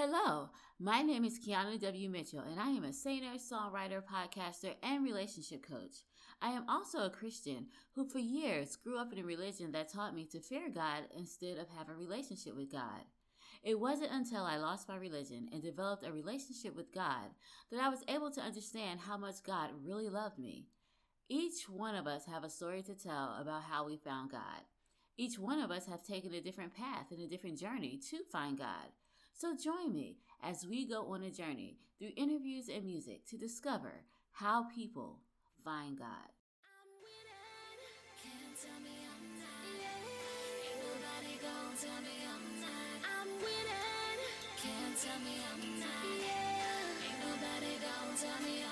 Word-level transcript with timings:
Hello, 0.00 0.50
my 0.78 1.02
name 1.02 1.24
is 1.24 1.40
Keana 1.40 1.76
W. 1.80 2.08
Mitchell, 2.08 2.38
and 2.38 2.60
I 2.60 2.68
am 2.68 2.84
a 2.84 2.92
singer, 2.92 3.32
songwriter, 3.34 4.00
podcaster, 4.00 4.76
and 4.80 5.02
relationship 5.02 5.66
coach. 5.68 6.04
I 6.40 6.50
am 6.50 6.68
also 6.68 6.98
a 7.00 7.10
Christian 7.10 7.66
who, 7.96 8.08
for 8.08 8.20
years, 8.20 8.76
grew 8.76 8.96
up 8.96 9.12
in 9.12 9.18
a 9.18 9.24
religion 9.24 9.72
that 9.72 9.92
taught 9.92 10.14
me 10.14 10.24
to 10.26 10.38
fear 10.38 10.70
God 10.72 11.02
instead 11.16 11.58
of 11.58 11.68
have 11.70 11.88
a 11.88 11.96
relationship 11.96 12.54
with 12.54 12.70
God. 12.70 13.00
It 13.64 13.80
wasn't 13.80 14.12
until 14.12 14.44
I 14.44 14.58
lost 14.58 14.88
my 14.88 14.94
religion 14.94 15.48
and 15.52 15.64
developed 15.64 16.06
a 16.06 16.12
relationship 16.12 16.76
with 16.76 16.94
God 16.94 17.34
that 17.72 17.80
I 17.80 17.88
was 17.88 18.04
able 18.06 18.30
to 18.30 18.40
understand 18.40 19.00
how 19.00 19.16
much 19.16 19.42
God 19.44 19.70
really 19.84 20.08
loved 20.08 20.38
me. 20.38 20.68
Each 21.28 21.68
one 21.68 21.96
of 21.96 22.06
us 22.06 22.24
have 22.26 22.44
a 22.44 22.50
story 22.50 22.82
to 22.82 22.94
tell 22.94 23.36
about 23.40 23.64
how 23.64 23.84
we 23.84 23.96
found 23.96 24.30
God. 24.30 24.62
Each 25.16 25.40
one 25.40 25.58
of 25.58 25.72
us 25.72 25.86
have 25.86 26.06
taken 26.06 26.34
a 26.34 26.40
different 26.40 26.72
path 26.72 27.06
and 27.10 27.20
a 27.20 27.26
different 27.26 27.58
journey 27.58 28.00
to 28.10 28.18
find 28.30 28.56
God. 28.56 28.92
So 29.38 29.54
join 29.54 29.92
me 29.92 30.16
as 30.42 30.66
we 30.66 30.84
go 30.84 31.12
on 31.12 31.22
a 31.22 31.30
journey 31.30 31.78
through 31.96 32.10
interviews 32.16 32.68
and 32.68 32.84
music 32.84 33.24
to 33.26 33.38
discover 33.38 34.02
how 34.32 34.64
people 34.64 35.20
find 35.64 35.96
God. 35.96 36.08
tell 44.98 45.20
me 45.20 45.30
I'm 45.46 45.78
not. 45.78 46.02
Ain't 47.06 47.20
nobody 47.22 47.78
tell 48.20 48.40
me 48.42 48.64
I'm 48.64 48.67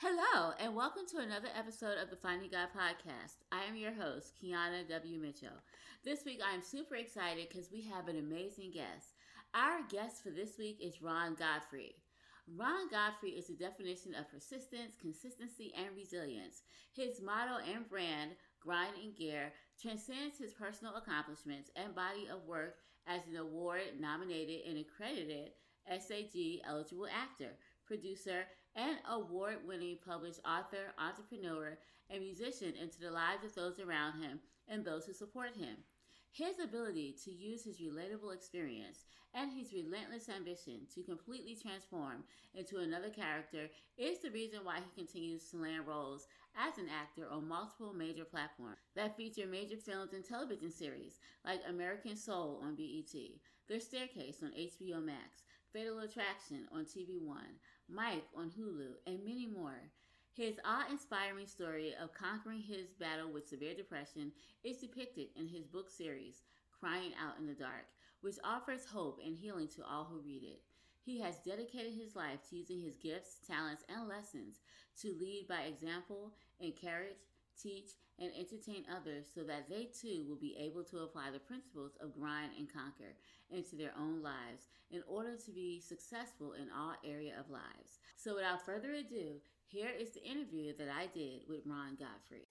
Hello, 0.00 0.52
and 0.60 0.76
welcome 0.76 1.02
to 1.10 1.18
another 1.18 1.48
episode 1.58 1.98
of 1.98 2.08
the 2.08 2.14
Finding 2.14 2.50
God 2.50 2.68
podcast. 2.70 3.42
I 3.50 3.64
am 3.64 3.74
your 3.74 3.92
host, 3.92 4.32
Keana 4.40 4.88
W. 4.88 5.18
Mitchell. 5.18 5.58
This 6.04 6.24
week, 6.24 6.38
I 6.40 6.54
am 6.54 6.62
super 6.62 6.94
excited 6.94 7.48
because 7.48 7.72
we 7.72 7.82
have 7.82 8.06
an 8.06 8.16
amazing 8.16 8.70
guest. 8.70 9.18
Our 9.54 9.80
guest 9.90 10.22
for 10.22 10.30
this 10.30 10.56
week 10.56 10.78
is 10.80 11.02
Ron 11.02 11.34
Godfrey. 11.34 11.96
Ron 12.56 12.88
Godfrey 12.88 13.30
is 13.30 13.48
the 13.48 13.54
definition 13.54 14.14
of 14.14 14.30
persistence, 14.30 14.94
consistency, 15.00 15.72
and 15.76 15.88
resilience. 15.96 16.62
His 16.94 17.20
motto 17.20 17.58
and 17.74 17.88
brand, 17.88 18.38
Grind 18.60 18.94
and 19.02 19.16
Gear, 19.16 19.52
transcends 19.82 20.38
his 20.38 20.54
personal 20.54 20.94
accomplishments 20.94 21.72
and 21.74 21.92
body 21.92 22.28
of 22.32 22.46
work 22.46 22.76
as 23.08 23.22
an 23.26 23.36
award 23.36 23.98
nominated 23.98 24.60
and 24.64 24.78
accredited 24.78 25.50
SAG 25.90 26.60
eligible 26.64 27.08
actor, 27.10 27.56
producer, 27.84 28.44
and 28.78 28.96
award 29.10 29.58
winning 29.66 29.98
published 30.06 30.40
author, 30.46 30.94
entrepreneur, 30.98 31.76
and 32.10 32.22
musician 32.22 32.72
into 32.80 33.00
the 33.00 33.10
lives 33.10 33.44
of 33.44 33.54
those 33.54 33.80
around 33.80 34.22
him 34.22 34.38
and 34.68 34.84
those 34.84 35.04
who 35.04 35.12
support 35.12 35.56
him. 35.56 35.76
His 36.30 36.60
ability 36.62 37.16
to 37.24 37.32
use 37.32 37.64
his 37.64 37.80
relatable 37.80 38.32
experience 38.32 39.04
and 39.34 39.50
his 39.52 39.72
relentless 39.72 40.28
ambition 40.28 40.86
to 40.94 41.02
completely 41.02 41.56
transform 41.56 42.22
into 42.54 42.78
another 42.78 43.10
character 43.10 43.68
is 43.96 44.20
the 44.20 44.30
reason 44.30 44.60
why 44.62 44.76
he 44.76 45.02
continues 45.02 45.50
to 45.50 45.56
land 45.56 45.86
roles 45.86 46.28
as 46.56 46.78
an 46.78 46.88
actor 46.88 47.28
on 47.30 47.48
multiple 47.48 47.92
major 47.92 48.24
platforms 48.24 48.78
that 48.94 49.16
feature 49.16 49.46
major 49.46 49.76
films 49.76 50.12
and 50.12 50.24
television 50.24 50.70
series 50.70 51.18
like 51.44 51.60
American 51.68 52.16
Soul 52.16 52.60
on 52.62 52.76
BET, 52.76 53.12
The 53.68 53.80
Staircase 53.80 54.42
on 54.42 54.52
HBO 54.52 55.04
Max, 55.04 55.42
Fatal 55.72 55.98
Attraction 55.98 56.66
on 56.72 56.84
TV 56.84 57.20
One, 57.20 57.58
Mike 57.88 58.24
on 58.36 58.50
Hulu, 58.50 58.94
and 59.06 59.24
many 59.24 59.46
more. 59.46 59.90
His 60.34 60.56
awe 60.64 60.84
inspiring 60.90 61.46
story 61.46 61.94
of 62.00 62.12
conquering 62.12 62.60
his 62.60 62.92
battle 63.00 63.32
with 63.32 63.48
severe 63.48 63.74
depression 63.74 64.32
is 64.62 64.78
depicted 64.78 65.28
in 65.36 65.48
his 65.48 65.66
book 65.66 65.90
series, 65.90 66.42
Crying 66.78 67.12
Out 67.20 67.38
in 67.40 67.46
the 67.46 67.54
Dark, 67.54 67.86
which 68.20 68.36
offers 68.44 68.84
hope 68.84 69.20
and 69.24 69.36
healing 69.36 69.68
to 69.68 69.84
all 69.84 70.04
who 70.04 70.20
read 70.20 70.42
it. 70.44 70.62
He 71.00 71.18
has 71.20 71.38
dedicated 71.38 71.94
his 71.94 72.14
life 72.14 72.40
to 72.50 72.56
using 72.56 72.80
his 72.80 72.96
gifts, 72.96 73.38
talents, 73.46 73.84
and 73.88 74.06
lessons 74.06 74.60
to 75.00 75.16
lead 75.18 75.46
by 75.48 75.62
example, 75.62 76.34
encourage, 76.60 77.16
teach, 77.62 77.90
and 78.18 78.30
entertain 78.38 78.84
others 78.90 79.26
so 79.34 79.42
that 79.44 79.68
they 79.68 79.88
too 80.00 80.24
will 80.28 80.40
be 80.40 80.56
able 80.58 80.82
to 80.84 80.98
apply 80.98 81.30
the 81.30 81.38
principles 81.38 81.92
of 82.00 82.18
grind 82.18 82.52
and 82.58 82.72
conquer 82.72 83.14
into 83.50 83.76
their 83.76 83.92
own 83.98 84.22
lives 84.22 84.68
in 84.90 85.02
order 85.08 85.36
to 85.36 85.50
be 85.52 85.80
successful 85.80 86.52
in 86.52 86.68
all 86.76 86.94
area 87.04 87.34
of 87.38 87.50
lives. 87.50 88.00
So 88.16 88.34
without 88.34 88.64
further 88.64 88.92
ado, 88.92 89.40
here 89.66 89.90
is 89.90 90.10
the 90.10 90.24
interview 90.24 90.72
that 90.78 90.88
I 90.88 91.06
did 91.06 91.42
with 91.48 91.60
Ron 91.66 91.96
Godfrey. 91.98 92.48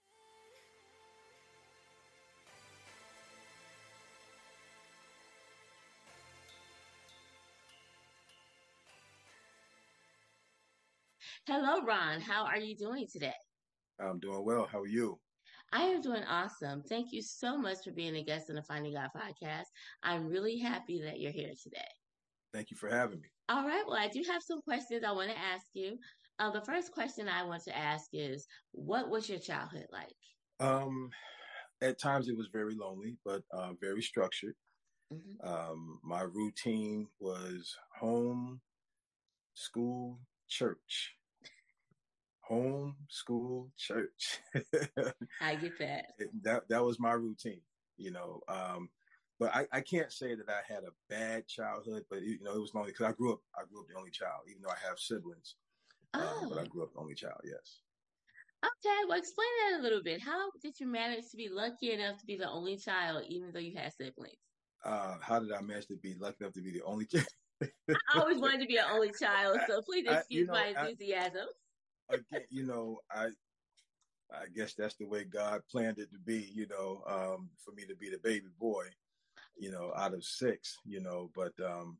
Hello, 11.48 11.82
Ron. 11.82 12.20
How 12.20 12.46
are 12.46 12.60
you 12.60 12.76
doing 12.76 13.08
today? 13.12 13.47
I'm 14.00 14.20
doing 14.20 14.46
well. 14.46 14.68
How 14.72 14.80
are 14.80 14.88
you? 14.88 15.20
I 15.74 15.84
am 15.84 16.02
doing 16.02 16.24
awesome. 16.24 16.82
Thank 16.88 17.12
you 17.12 17.22
so 17.22 17.58
much 17.58 17.80
for 17.84 17.92
being 17.92 18.16
a 18.16 18.24
guest 18.24 18.50
on 18.50 18.56
the 18.56 18.64
Finding 18.64 18.94
God 18.94 19.10
podcast. 19.16 19.66
I'm 20.02 20.28
really 20.28 20.58
happy 20.58 21.02
that 21.02 21.20
you're 21.20 21.32
here 21.32 21.52
today. 21.62 21.88
Thank 22.54 22.72
you 22.72 22.78
for 22.78 22.90
having 22.90 23.20
me. 23.20 23.28
All 23.50 23.68
right. 23.68 23.84
Well, 23.86 23.98
I 23.98 24.08
do 24.08 24.24
have 24.32 24.42
some 24.42 24.62
questions 24.62 25.04
I 25.06 25.12
want 25.12 25.30
to 25.30 25.38
ask 25.38 25.66
you. 25.74 25.98
Uh, 26.40 26.52
the 26.52 26.62
first 26.62 26.92
question 26.92 27.28
I 27.28 27.44
want 27.44 27.64
to 27.64 27.78
ask 27.78 28.06
is, 28.14 28.48
what 28.72 29.10
was 29.10 29.28
your 29.28 29.40
childhood 29.40 29.88
like? 29.92 30.16
Um, 30.60 31.10
at 31.82 32.00
times 32.00 32.30
it 32.30 32.38
was 32.38 32.48
very 32.52 32.76
lonely, 32.76 33.18
but 33.26 33.42
uh, 33.52 33.74
very 33.82 34.02
structured. 34.02 34.56
Mm-hmm. 35.14 35.48
Um, 35.48 36.00
my 36.04 36.22
routine 36.22 37.08
was 37.20 37.76
home, 38.00 38.62
school, 39.54 40.20
church 40.48 41.14
home, 42.48 42.96
school, 43.10 43.70
church. 43.78 44.40
I 45.42 45.56
get 45.56 45.78
that. 45.80 46.06
that 46.44 46.70
that 46.70 46.84
was 46.84 47.00
my 47.00 47.14
routine, 47.14 47.62
you 47.98 48.12
know. 48.12 48.42
Um, 48.48 48.90
but 49.40 49.54
I, 49.56 49.68
I 49.72 49.82
can't 49.82 50.12
say 50.12 50.34
that 50.34 50.50
I 50.50 50.62
had 50.74 50.84
a 50.84 50.96
bad 51.10 51.48
childhood, 51.48 52.06
but 52.10 52.22
you 52.22 52.40
know 52.42 52.54
it 52.54 52.62
was 52.62 52.74
lonely 52.74 52.92
because 52.92 53.08
I 53.08 53.12
grew 53.12 53.34
up 53.34 53.40
I 53.56 53.64
grew 53.70 53.82
up 53.82 53.88
the 53.88 53.98
only 53.98 54.12
child, 54.12 54.44
even 54.50 54.62
though 54.62 54.70
I 54.70 54.88
have 54.88 54.98
siblings. 54.98 55.56
Oh. 56.14 56.40
Um, 56.42 56.50
but 56.50 56.58
I 56.58 56.62
oh. 56.62 56.66
grew 56.66 56.84
up 56.84 56.94
the 56.94 57.00
only 57.00 57.16
child. 57.16 57.42
Yes. 57.44 57.82
Okay, 58.66 59.06
well, 59.08 59.20
explain 59.20 59.48
that 59.70 59.80
a 59.80 59.84
little 59.84 60.02
bit. 60.02 60.20
How 60.20 60.50
did 60.64 60.80
you 60.80 60.88
manage 60.88 61.30
to 61.30 61.38
be 61.38 61.48
lucky 61.48 61.92
enough 61.92 62.18
to 62.18 62.26
be 62.26 62.38
the 62.38 62.50
only 62.50 62.76
child, 62.78 63.26
even 63.28 63.52
though 63.54 63.60
you 63.60 63.78
had 63.78 63.94
siblings? 63.94 64.34
Uh, 64.84 65.16
how 65.22 65.40
did 65.40 65.52
I 65.52 65.62
manage 65.62 65.88
to 65.88 65.96
be 65.98 66.16
lucky 66.20 66.38
enough 66.42 66.54
to 66.54 66.62
be 66.62 66.72
the 66.72 66.82
only 66.84 67.06
child? 67.06 67.28
I 67.62 68.20
always 68.20 68.40
wanted 68.40 68.62
to 68.62 68.68
be 68.68 68.78
an 68.78 68.86
only 68.92 69.12
child, 69.20 69.60
so 69.68 69.82
please 69.84 70.06
excuse 70.08 70.50
I, 70.50 70.64
you 70.64 70.74
know, 70.74 70.76
my 70.76 70.90
enthusiasm. 70.90 71.46
I, 71.48 71.67
again, 72.10 72.46
you 72.50 72.66
know, 72.66 73.00
I 73.12 73.28
I 74.32 74.46
guess 74.56 74.74
that's 74.74 74.96
the 74.96 75.06
way 75.06 75.24
God 75.24 75.62
planned 75.72 76.00
it 76.00 76.12
to 76.12 76.20
be, 76.20 76.50
you 76.54 76.68
know, 76.68 77.02
um, 77.08 77.50
for 77.64 77.72
me 77.72 77.86
to 77.86 77.96
be 77.96 78.10
the 78.10 78.18
baby 78.18 78.48
boy, 78.60 78.86
you 79.58 79.72
know, 79.72 79.94
out 79.96 80.14
of 80.14 80.24
six, 80.24 80.78
you 80.86 81.00
know, 81.00 81.32
but 81.34 81.54
um, 81.66 81.98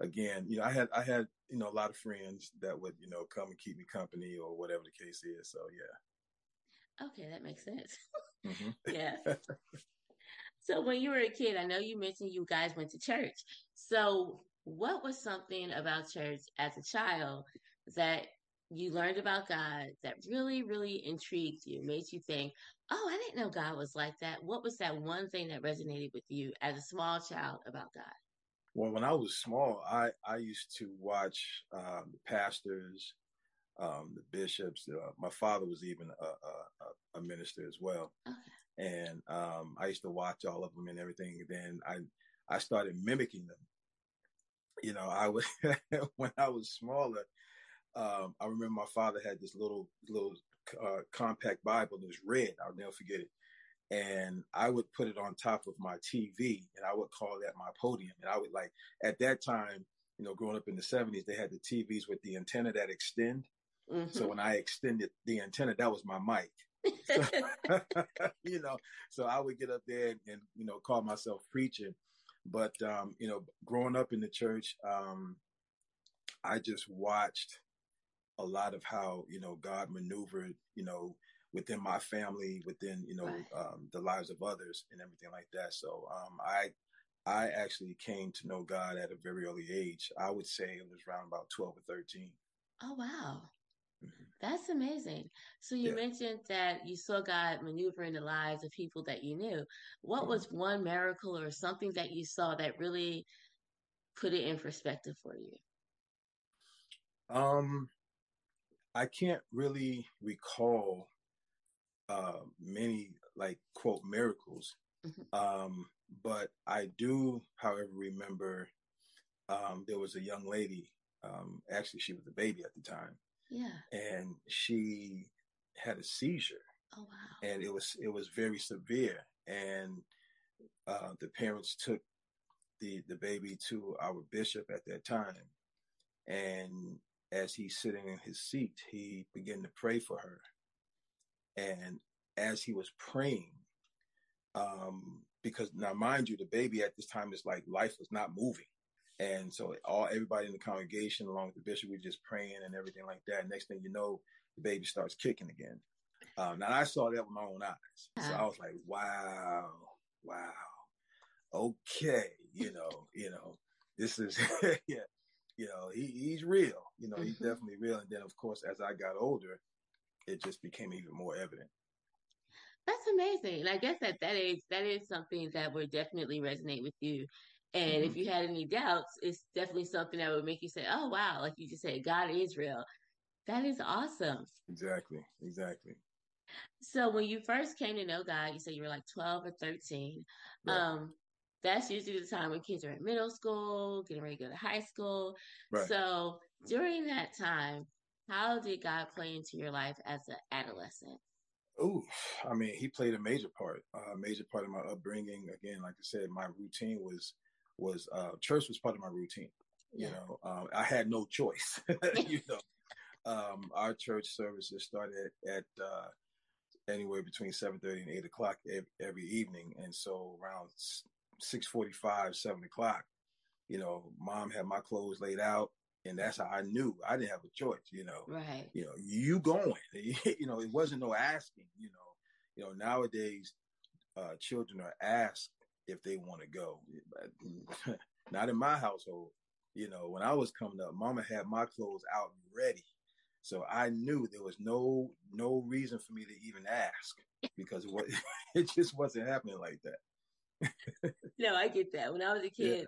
again, 0.00 0.44
you 0.46 0.58
know, 0.58 0.64
I 0.64 0.70
had 0.70 0.88
I 0.94 1.02
had, 1.02 1.26
you 1.48 1.58
know, 1.58 1.68
a 1.68 1.74
lot 1.74 1.90
of 1.90 1.96
friends 1.96 2.52
that 2.60 2.78
would, 2.78 2.94
you 2.98 3.08
know, 3.08 3.24
come 3.34 3.48
and 3.48 3.58
keep 3.58 3.76
me 3.76 3.84
company 3.84 4.36
or 4.36 4.56
whatever 4.56 4.82
the 4.84 5.04
case 5.04 5.22
is. 5.24 5.50
So 5.50 5.58
yeah. 5.72 7.06
Okay, 7.06 7.28
that 7.30 7.42
makes 7.42 7.64
sense. 7.64 7.96
Mm-hmm. 8.46 8.70
yeah. 8.94 9.34
so 10.62 10.80
when 10.80 11.00
you 11.00 11.10
were 11.10 11.18
a 11.18 11.30
kid, 11.30 11.56
I 11.56 11.64
know 11.64 11.78
you 11.78 11.98
mentioned 11.98 12.32
you 12.32 12.46
guys 12.48 12.76
went 12.76 12.90
to 12.90 12.98
church. 12.98 13.42
So 13.74 14.40
what 14.64 15.02
was 15.02 15.22
something 15.22 15.72
about 15.72 16.10
church 16.10 16.40
as 16.58 16.76
a 16.76 16.82
child 16.82 17.44
that 17.96 18.26
you 18.74 18.92
learned 18.92 19.18
about 19.18 19.48
God 19.48 19.86
that 20.02 20.16
really, 20.28 20.62
really 20.62 21.06
intrigued 21.06 21.66
you, 21.66 21.84
made 21.84 22.04
you 22.10 22.20
think, 22.20 22.52
oh, 22.90 23.10
I 23.10 23.16
didn't 23.16 23.36
know 23.36 23.50
God 23.50 23.76
was 23.76 23.94
like 23.94 24.18
that. 24.20 24.42
What 24.42 24.62
was 24.62 24.76
that 24.78 24.96
one 24.96 25.30
thing 25.30 25.48
that 25.48 25.62
resonated 25.62 26.12
with 26.12 26.24
you 26.28 26.52
as 26.60 26.76
a 26.76 26.82
small 26.82 27.20
child 27.20 27.58
about 27.66 27.92
God? 27.94 28.04
Well, 28.74 28.90
when 28.90 29.04
I 29.04 29.12
was 29.12 29.36
small, 29.36 29.82
I, 29.88 30.08
I 30.26 30.36
used 30.36 30.76
to 30.78 30.90
watch 30.98 31.64
um, 31.72 32.10
the 32.12 32.18
pastors, 32.26 33.14
um, 33.78 34.14
the 34.14 34.22
bishops. 34.36 34.88
Uh, 34.88 35.10
my 35.18 35.30
father 35.30 35.66
was 35.66 35.84
even 35.84 36.08
a, 36.20 36.24
a, 36.24 37.18
a 37.18 37.22
minister 37.22 37.66
as 37.68 37.76
well. 37.80 38.12
Okay. 38.28 38.88
And 38.88 39.22
um, 39.28 39.76
I 39.78 39.86
used 39.86 40.02
to 40.02 40.10
watch 40.10 40.44
all 40.44 40.64
of 40.64 40.74
them 40.74 40.88
and 40.88 40.98
everything. 40.98 41.44
Then 41.48 41.78
I, 41.86 41.98
I 42.48 42.58
started 42.58 42.96
mimicking 43.02 43.46
them. 43.46 43.56
You 44.82 44.94
know, 44.94 45.08
I 45.08 45.28
was, 45.28 45.46
when 46.16 46.32
I 46.36 46.48
was 46.48 46.70
smaller, 46.70 47.22
um, 47.96 48.34
I 48.40 48.46
remember 48.46 48.70
my 48.70 48.86
father 48.94 49.20
had 49.24 49.40
this 49.40 49.54
little 49.54 49.88
little 50.08 50.34
uh, 50.82 51.00
compact 51.12 51.62
Bible. 51.64 51.98
It 52.02 52.06
was 52.06 52.18
red. 52.26 52.54
I'll 52.64 52.74
never 52.76 52.92
forget 52.92 53.20
it. 53.20 53.28
And 53.90 54.42
I 54.54 54.70
would 54.70 54.86
put 54.96 55.08
it 55.08 55.18
on 55.18 55.34
top 55.34 55.62
of 55.66 55.74
my 55.78 55.96
TV, 55.96 56.62
and 56.76 56.86
I 56.90 56.94
would 56.94 57.10
call 57.10 57.38
that 57.40 57.52
my 57.56 57.68
podium. 57.80 58.14
And 58.22 58.30
I 58.30 58.38
would 58.38 58.52
like 58.52 58.72
at 59.02 59.18
that 59.20 59.42
time 59.44 59.84
you 60.18 60.24
know, 60.24 60.34
growing 60.34 60.56
up 60.56 60.68
in 60.68 60.76
the 60.76 60.82
'70s, 60.82 61.24
they 61.26 61.34
had 61.34 61.50
the 61.50 61.58
TVs 61.58 62.08
with 62.08 62.20
the 62.22 62.36
antenna 62.36 62.72
that 62.72 62.90
extend. 62.90 63.46
Mm-hmm. 63.92 64.16
So 64.16 64.28
when 64.28 64.38
I 64.38 64.54
extended 64.54 65.10
the 65.26 65.40
antenna, 65.40 65.74
that 65.76 65.90
was 65.90 66.04
my 66.04 66.18
mic. 66.18 66.50
you 68.44 68.60
know, 68.60 68.76
so 69.10 69.24
I 69.24 69.40
would 69.40 69.58
get 69.58 69.70
up 69.70 69.82
there 69.86 70.08
and, 70.08 70.20
and 70.26 70.40
you 70.54 70.64
know 70.64 70.78
call 70.80 71.02
myself 71.02 71.42
preaching. 71.50 71.94
But 72.46 72.74
um, 72.82 73.14
you 73.18 73.28
know, 73.28 73.42
growing 73.64 73.96
up 73.96 74.12
in 74.12 74.20
the 74.20 74.28
church, 74.28 74.76
um, 74.88 75.36
I 76.44 76.58
just 76.58 76.88
watched 76.88 77.58
a 78.38 78.44
lot 78.44 78.74
of 78.74 78.82
how 78.84 79.24
you 79.28 79.40
know 79.40 79.58
God 79.62 79.90
maneuvered, 79.90 80.54
you 80.74 80.84
know, 80.84 81.16
within 81.52 81.82
my 81.82 81.98
family, 81.98 82.62
within 82.64 83.04
you 83.06 83.14
know 83.14 83.26
right. 83.26 83.44
um, 83.56 83.88
the 83.92 84.00
lives 84.00 84.30
of 84.30 84.42
others, 84.42 84.84
and 84.92 85.00
everything 85.00 85.30
like 85.32 85.48
that. 85.52 85.72
So 85.72 86.08
um, 86.12 86.38
I 86.44 86.68
I 87.26 87.48
actually 87.48 87.96
came 87.98 88.32
to 88.32 88.48
know 88.48 88.62
God 88.62 88.96
at 88.96 89.12
a 89.12 89.16
very 89.22 89.46
early 89.46 89.66
age. 89.72 90.12
I 90.18 90.30
would 90.30 90.46
say 90.46 90.64
it 90.64 90.90
was 90.90 91.00
around 91.08 91.26
about 91.28 91.50
twelve 91.50 91.74
or 91.76 91.82
thirteen. 91.86 92.30
Oh 92.82 92.94
wow. 92.94 93.42
Mm-hmm. 94.04 94.24
That's 94.40 94.68
amazing. 94.68 95.30
So 95.60 95.74
you 95.74 95.90
yeah. 95.90 95.94
mentioned 95.94 96.40
that 96.48 96.86
you 96.86 96.96
saw 96.96 97.20
God 97.20 97.62
maneuver 97.62 98.02
in 98.02 98.12
the 98.12 98.20
lives 98.20 98.64
of 98.64 98.70
people 98.72 99.02
that 99.04 99.24
you 99.24 99.36
knew. 99.36 99.64
What 100.02 100.22
mm-hmm. 100.22 100.30
was 100.30 100.52
one 100.52 100.84
miracle 100.84 101.38
or 101.38 101.50
something 101.50 101.92
that 101.92 102.10
you 102.10 102.24
saw 102.24 102.54
that 102.56 102.78
really 102.78 103.26
put 104.20 104.34
it 104.34 104.46
in 104.46 104.58
perspective 104.58 105.16
for 105.22 105.36
you? 105.36 105.52
Um, 107.30 107.88
I 108.94 109.06
can't 109.06 109.42
really 109.52 110.06
recall 110.22 111.08
uh, 112.08 112.40
many 112.60 113.10
like 113.36 113.58
quote 113.74 114.02
miracles, 114.08 114.76
mm-hmm. 115.06 115.22
um, 115.38 115.86
but 116.22 116.48
I 116.66 116.90
do, 116.96 117.42
however, 117.56 117.88
remember 117.92 118.68
um, 119.48 119.84
there 119.86 119.98
was 119.98 120.14
a 120.14 120.20
young 120.20 120.46
lady. 120.46 120.90
Um, 121.24 121.62
actually, 121.72 122.00
she 122.00 122.12
was 122.12 122.26
a 122.26 122.32
baby 122.32 122.62
at 122.64 122.74
the 122.74 122.88
time. 122.88 123.16
Yeah, 123.50 123.68
and 123.92 124.34
she 124.48 125.26
had 125.76 125.98
a 125.98 126.04
seizure. 126.04 126.54
Oh 126.96 127.02
wow! 127.02 127.48
And 127.48 127.62
it 127.62 127.72
was 127.72 127.96
it 128.00 128.12
was 128.12 128.28
very 128.28 128.58
severe, 128.58 129.26
and 129.46 130.02
uh, 130.86 131.10
the 131.20 131.28
parents 131.28 131.74
took 131.74 132.00
the 132.80 133.02
the 133.08 133.16
baby 133.16 133.58
to 133.68 133.96
our 134.00 134.22
bishop 134.30 134.70
at 134.72 134.84
that 134.86 135.04
time, 135.04 135.34
and 136.28 136.96
as 137.34 137.54
he's 137.54 137.78
sitting 137.78 138.06
in 138.06 138.18
his 138.18 138.40
seat, 138.40 138.72
he 138.90 139.26
began 139.34 139.62
to 139.62 139.68
pray 139.74 139.98
for 139.98 140.18
her. 140.18 140.40
And 141.56 141.98
as 142.36 142.62
he 142.62 142.72
was 142.72 142.92
praying, 142.98 143.50
um, 144.54 145.22
because 145.42 145.70
now 145.74 145.92
mind 145.92 146.28
you, 146.28 146.36
the 146.36 146.46
baby 146.46 146.82
at 146.82 146.94
this 146.96 147.06
time 147.06 147.32
is 147.32 147.44
like 147.44 147.64
life 147.66 147.96
was 147.98 148.08
not 148.12 148.36
moving. 148.36 148.66
And 149.18 149.52
so 149.52 149.74
all 149.84 150.06
everybody 150.06 150.46
in 150.46 150.52
the 150.52 150.58
congregation, 150.58 151.26
along 151.26 151.46
with 151.46 151.54
the 151.56 151.70
bishop, 151.70 151.90
we 151.90 151.98
just 151.98 152.22
praying 152.22 152.56
and 152.64 152.74
everything 152.74 153.06
like 153.06 153.20
that. 153.28 153.48
Next 153.48 153.68
thing 153.68 153.80
you 153.82 153.90
know, 153.90 154.20
the 154.56 154.62
baby 154.62 154.84
starts 154.84 155.14
kicking 155.14 155.50
again. 155.50 155.78
Um, 156.36 156.58
now 156.60 156.72
I 156.72 156.84
saw 156.84 157.10
that 157.10 157.22
with 157.22 157.32
my 157.32 157.42
own 157.42 157.62
eyes. 157.62 158.26
So 158.26 158.34
I 158.34 158.42
was 158.42 158.58
like, 158.58 158.74
wow, 158.86 159.70
wow, 160.24 160.38
okay, 161.52 162.24
you 162.52 162.72
know, 162.72 163.06
you 163.12 163.30
know, 163.30 163.56
this 163.98 164.18
is 164.18 164.38
yeah 164.88 164.98
you 165.56 165.66
know, 165.66 165.90
he, 165.94 166.06
he's 166.06 166.44
real. 166.44 166.82
You 166.98 167.08
know, 167.08 167.16
mm-hmm. 167.16 167.26
he's 167.26 167.38
definitely 167.38 167.76
real. 167.80 167.98
And 167.98 168.08
then, 168.10 168.22
of 168.22 168.36
course, 168.36 168.62
as 168.68 168.80
I 168.80 168.92
got 168.92 169.16
older, 169.18 169.60
it 170.26 170.42
just 170.42 170.62
became 170.62 170.92
even 170.92 171.12
more 171.12 171.36
evident. 171.36 171.68
That's 172.86 173.06
amazing. 173.14 173.60
And 173.60 173.68
I 173.68 173.78
guess 173.78 173.96
at 174.02 174.20
that 174.20 174.34
age, 174.34 174.60
that 174.70 174.84
is 174.84 175.08
something 175.08 175.50
that 175.54 175.72
would 175.72 175.90
definitely 175.90 176.40
resonate 176.40 176.82
with 176.82 176.94
you. 177.00 177.26
And 177.72 178.02
mm-hmm. 178.02 178.10
if 178.10 178.16
you 178.16 178.30
had 178.30 178.44
any 178.44 178.66
doubts, 178.66 179.18
it's 179.22 179.44
definitely 179.54 179.86
something 179.86 180.18
that 180.18 180.30
would 180.30 180.44
make 180.44 180.62
you 180.62 180.68
say, 180.68 180.84
oh, 180.90 181.08
wow, 181.08 181.38
like 181.40 181.54
you 181.56 181.68
just 181.68 181.82
said, 181.82 182.04
God 182.04 182.30
is 182.30 182.56
real. 182.56 182.84
That 183.46 183.64
is 183.64 183.80
awesome. 183.84 184.46
Exactly. 184.68 185.24
Exactly. 185.42 185.96
So 186.80 187.10
when 187.10 187.24
you 187.24 187.40
first 187.40 187.78
came 187.78 187.96
to 187.96 188.04
know 188.04 188.22
God, 188.22 188.52
you 188.52 188.60
said 188.60 188.74
you 188.74 188.82
were 188.82 188.88
like 188.88 189.06
12 189.12 189.46
or 189.46 189.50
13. 189.60 190.24
Yeah. 190.64 190.72
Um, 190.72 191.12
that's 191.64 191.90
usually 191.90 192.20
the 192.20 192.26
time 192.26 192.50
when 192.50 192.60
kids 192.60 192.84
are 192.84 192.90
in 192.90 193.02
middle 193.02 193.30
school, 193.30 194.04
getting 194.06 194.22
ready 194.22 194.36
to 194.36 194.44
go 194.44 194.50
to 194.50 194.56
high 194.56 194.82
school. 194.82 195.34
Right. 195.72 195.88
So 195.88 196.38
during 196.68 197.06
that 197.06 197.36
time, 197.36 197.86
how 198.28 198.60
did 198.60 198.82
God 198.82 199.06
play 199.16 199.34
into 199.34 199.56
your 199.56 199.70
life 199.70 199.96
as 200.06 200.20
an 200.28 200.36
adolescent? 200.52 201.18
Oh, 201.80 202.04
I 202.48 202.54
mean, 202.54 202.74
he 202.76 202.88
played 202.88 203.14
a 203.14 203.18
major 203.18 203.48
part, 203.58 203.82
a 203.94 204.16
major 204.16 204.44
part 204.52 204.64
of 204.64 204.70
my 204.70 204.80
upbringing. 204.80 205.46
Again, 205.52 205.82
like 205.82 205.94
I 205.94 206.02
said, 206.02 206.28
my 206.30 206.46
routine 206.56 206.98
was 207.00 207.34
was 207.78 208.08
uh, 208.12 208.30
church 208.40 208.68
was 208.68 208.78
part 208.78 208.94
of 208.94 209.00
my 209.00 209.08
routine. 209.08 209.50
Yeah. 209.92 210.08
You 210.08 210.12
know, 210.12 210.38
um, 210.44 210.68
I 210.74 210.84
had 210.84 211.10
no 211.10 211.26
choice. 211.26 211.80
you 212.28 212.40
know, 212.48 212.60
um, 213.26 213.70
our 213.74 213.94
church 213.94 214.26
services 214.26 214.84
started 214.84 215.30
at 215.48 215.64
uh, 215.82 216.92
anywhere 216.92 217.22
between 217.22 217.52
seven 217.52 217.80
thirty 217.80 218.02
and 218.02 218.10
eight 218.10 218.24
o'clock 218.24 218.58
every, 218.68 218.86
every 219.02 219.26
evening, 219.26 219.74
and 219.82 219.92
so 219.92 220.38
around 220.40 220.68
six 221.44 221.66
forty 221.66 221.92
five, 221.92 222.34
seven 222.34 222.64
o'clock, 222.64 223.04
you 223.68 223.78
know, 223.78 224.04
mom 224.18 224.50
had 224.50 224.66
my 224.66 224.80
clothes 224.80 225.20
laid 225.20 225.40
out, 225.40 225.70
and 226.04 226.18
that's 226.18 226.38
how 226.38 226.44
I 226.44 226.62
knew 226.62 226.96
I 227.08 227.16
didn't 227.16 227.30
have 227.30 227.44
a 227.44 227.54
choice. 227.54 227.88
You 227.90 228.04
know, 228.04 228.24
right? 228.28 228.68
You 228.72 228.84
know, 228.84 228.92
you 228.96 229.40
going? 229.40 229.74
you 229.94 230.46
know, 230.46 230.60
it 230.60 230.70
wasn't 230.70 231.00
no 231.00 231.14
asking. 231.14 231.66
You 231.78 231.88
know, 231.88 232.56
you 232.56 232.64
know 232.64 232.72
nowadays, 232.72 233.54
uh, 234.16 234.34
children 234.40 234.80
are 234.80 234.94
asked 235.00 235.50
if 235.86 236.02
they 236.02 236.16
want 236.16 236.40
to 236.42 236.46
go. 236.46 236.80
Not 238.32 238.48
in 238.48 238.56
my 238.56 238.78
household. 238.78 239.30
You 239.74 239.90
know, 239.90 240.08
when 240.08 240.22
I 240.22 240.32
was 240.32 240.52
coming 240.52 240.80
up, 240.80 240.94
Mama 240.94 241.22
had 241.28 241.46
my 241.46 241.64
clothes 241.64 242.04
out 242.14 242.30
ready, 242.56 242.84
so 243.42 243.64
I 243.70 243.90
knew 243.90 244.28
there 244.30 244.42
was 244.42 244.56
no 244.60 245.10
no 245.32 245.64
reason 245.66 245.98
for 245.98 246.12
me 246.12 246.24
to 246.24 246.46
even 246.46 246.64
ask 246.66 247.16
because 247.56 247.84
it, 247.84 247.92
was, 247.92 248.04
it 248.54 248.70
just 248.74 248.96
wasn't 248.96 249.28
happening 249.28 249.58
like 249.58 249.80
that. 249.84 249.98
no, 251.38 251.54
I 251.54 251.68
get 251.68 251.92
that. 251.92 252.12
When 252.12 252.22
I 252.22 252.32
was 252.32 252.42
a 252.42 252.50
kid, 252.50 252.86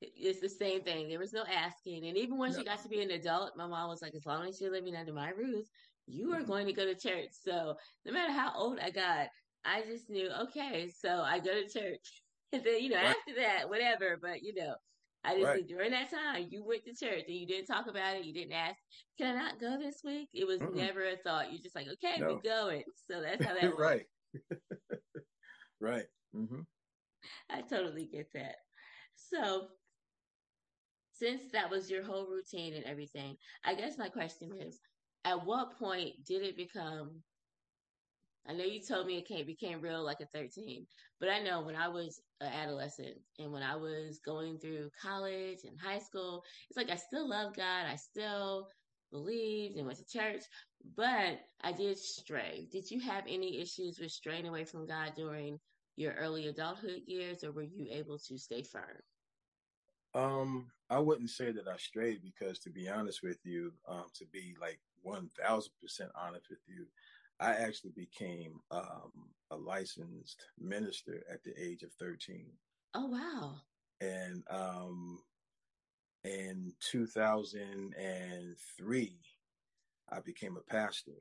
yeah. 0.00 0.08
it's 0.16 0.40
the 0.40 0.48
same 0.48 0.82
thing. 0.82 1.08
There 1.08 1.18
was 1.18 1.32
no 1.32 1.44
asking. 1.44 2.06
And 2.06 2.16
even 2.16 2.38
once 2.38 2.54
no. 2.54 2.60
you 2.60 2.64
got 2.64 2.82
to 2.82 2.88
be 2.88 3.02
an 3.02 3.10
adult, 3.10 3.56
my 3.56 3.66
mom 3.66 3.88
was 3.88 4.02
like, 4.02 4.14
as 4.14 4.26
long 4.26 4.46
as 4.46 4.60
you're 4.60 4.72
living 4.72 4.96
under 4.96 5.12
my 5.12 5.30
roof, 5.30 5.66
you 6.06 6.32
are 6.32 6.38
mm-hmm. 6.38 6.46
going 6.46 6.66
to 6.66 6.72
go 6.72 6.84
to 6.84 6.94
church. 6.94 7.30
So 7.32 7.76
no 8.04 8.12
matter 8.12 8.32
how 8.32 8.52
old 8.54 8.78
I 8.80 8.90
got, 8.90 9.28
I 9.64 9.82
just 9.82 10.08
knew, 10.08 10.30
okay, 10.42 10.90
so 10.96 11.20
I 11.20 11.38
go 11.38 11.52
to 11.52 11.68
church. 11.68 12.22
And 12.52 12.62
then, 12.64 12.80
you 12.80 12.90
know, 12.90 12.96
right. 12.96 13.06
after 13.06 13.34
that, 13.40 13.68
whatever. 13.68 14.16
But, 14.22 14.40
you 14.40 14.54
know, 14.54 14.76
I 15.24 15.34
just 15.34 15.46
right. 15.46 15.66
during 15.66 15.90
that 15.90 16.10
time, 16.10 16.46
you 16.48 16.64
went 16.64 16.84
to 16.84 16.94
church 16.94 17.24
and 17.26 17.36
you 17.36 17.44
didn't 17.44 17.66
talk 17.66 17.88
about 17.88 18.16
it. 18.16 18.24
You 18.24 18.32
didn't 18.32 18.52
ask, 18.52 18.76
can 19.18 19.34
I 19.34 19.38
not 19.38 19.58
go 19.58 19.76
this 19.76 20.02
week? 20.04 20.28
It 20.32 20.46
was 20.46 20.60
Mm-mm. 20.60 20.76
never 20.76 21.04
a 21.08 21.16
thought. 21.16 21.50
You're 21.50 21.60
just 21.60 21.74
like, 21.74 21.88
okay, 21.88 22.20
no. 22.20 22.34
we're 22.34 22.40
going. 22.40 22.84
So 23.10 23.20
that's 23.20 23.44
how 23.44 23.54
that 23.60 23.76
Right. 23.76 24.06
right. 25.80 26.04
Mm-hmm. 26.34 26.60
I 27.50 27.62
totally 27.62 28.06
get 28.06 28.32
that. 28.34 28.56
So, 29.14 29.68
since 31.12 31.42
that 31.52 31.70
was 31.70 31.90
your 31.90 32.02
whole 32.02 32.26
routine 32.26 32.74
and 32.74 32.84
everything, 32.84 33.36
I 33.64 33.74
guess 33.74 33.98
my 33.98 34.08
question 34.08 34.50
is 34.60 34.78
at 35.24 35.44
what 35.44 35.78
point 35.78 36.24
did 36.26 36.42
it 36.42 36.56
become? 36.56 37.22
I 38.48 38.52
know 38.52 38.64
you 38.64 38.80
told 38.80 39.06
me 39.06 39.16
it 39.18 39.26
came, 39.26 39.44
became 39.44 39.80
real 39.80 40.04
like 40.04 40.20
at 40.20 40.32
13, 40.32 40.86
but 41.18 41.28
I 41.28 41.40
know 41.42 41.62
when 41.62 41.74
I 41.74 41.88
was 41.88 42.20
an 42.40 42.52
adolescent 42.52 43.16
and 43.38 43.50
when 43.50 43.62
I 43.62 43.74
was 43.74 44.20
going 44.24 44.58
through 44.58 44.90
college 45.02 45.58
and 45.64 45.80
high 45.80 45.98
school, 45.98 46.44
it's 46.70 46.76
like 46.76 46.90
I 46.90 46.96
still 46.96 47.28
love 47.28 47.56
God. 47.56 47.86
I 47.90 47.96
still 47.96 48.68
believed 49.10 49.76
and 49.76 49.86
went 49.86 49.98
to 49.98 50.18
church, 50.18 50.42
but 50.96 51.40
I 51.62 51.72
did 51.72 51.98
stray. 51.98 52.68
Did 52.70 52.90
you 52.90 53.00
have 53.00 53.24
any 53.26 53.60
issues 53.60 53.98
with 53.98 54.12
straying 54.12 54.46
away 54.46 54.64
from 54.64 54.86
God 54.86 55.12
during 55.16 55.58
your 55.96 56.12
early 56.14 56.46
adulthood 56.46 57.02
years, 57.06 57.42
or 57.42 57.52
were 57.52 57.62
you 57.62 57.86
able 57.90 58.18
to 58.18 58.38
stay 58.38 58.62
firm? 58.62 59.02
Um, 60.14 60.70
I 60.88 60.98
wouldn't 60.98 61.30
say 61.30 61.52
that 61.52 61.68
I 61.68 61.76
strayed 61.76 62.22
because, 62.22 62.58
to 62.60 62.70
be 62.70 62.88
honest 62.88 63.22
with 63.22 63.38
you, 63.44 63.72
um, 63.88 64.04
to 64.14 64.24
be 64.26 64.54
like 64.60 64.78
one 65.02 65.30
thousand 65.38 65.72
percent 65.80 66.10
honest 66.14 66.46
with 66.48 66.60
you, 66.66 66.86
I 67.40 67.52
actually 67.52 67.92
became 67.96 68.60
um, 68.70 69.10
a 69.50 69.56
licensed 69.56 70.42
minister 70.58 71.22
at 71.30 71.42
the 71.44 71.52
age 71.60 71.82
of 71.82 71.92
thirteen. 71.92 72.52
Oh 72.94 73.06
wow! 73.06 73.56
And 74.00 74.42
um, 74.48 75.20
in 76.24 76.72
two 76.80 77.06
thousand 77.06 77.94
and 77.98 78.56
three, 78.76 79.18
I 80.10 80.20
became 80.20 80.56
a 80.56 80.72
pastor. 80.72 81.20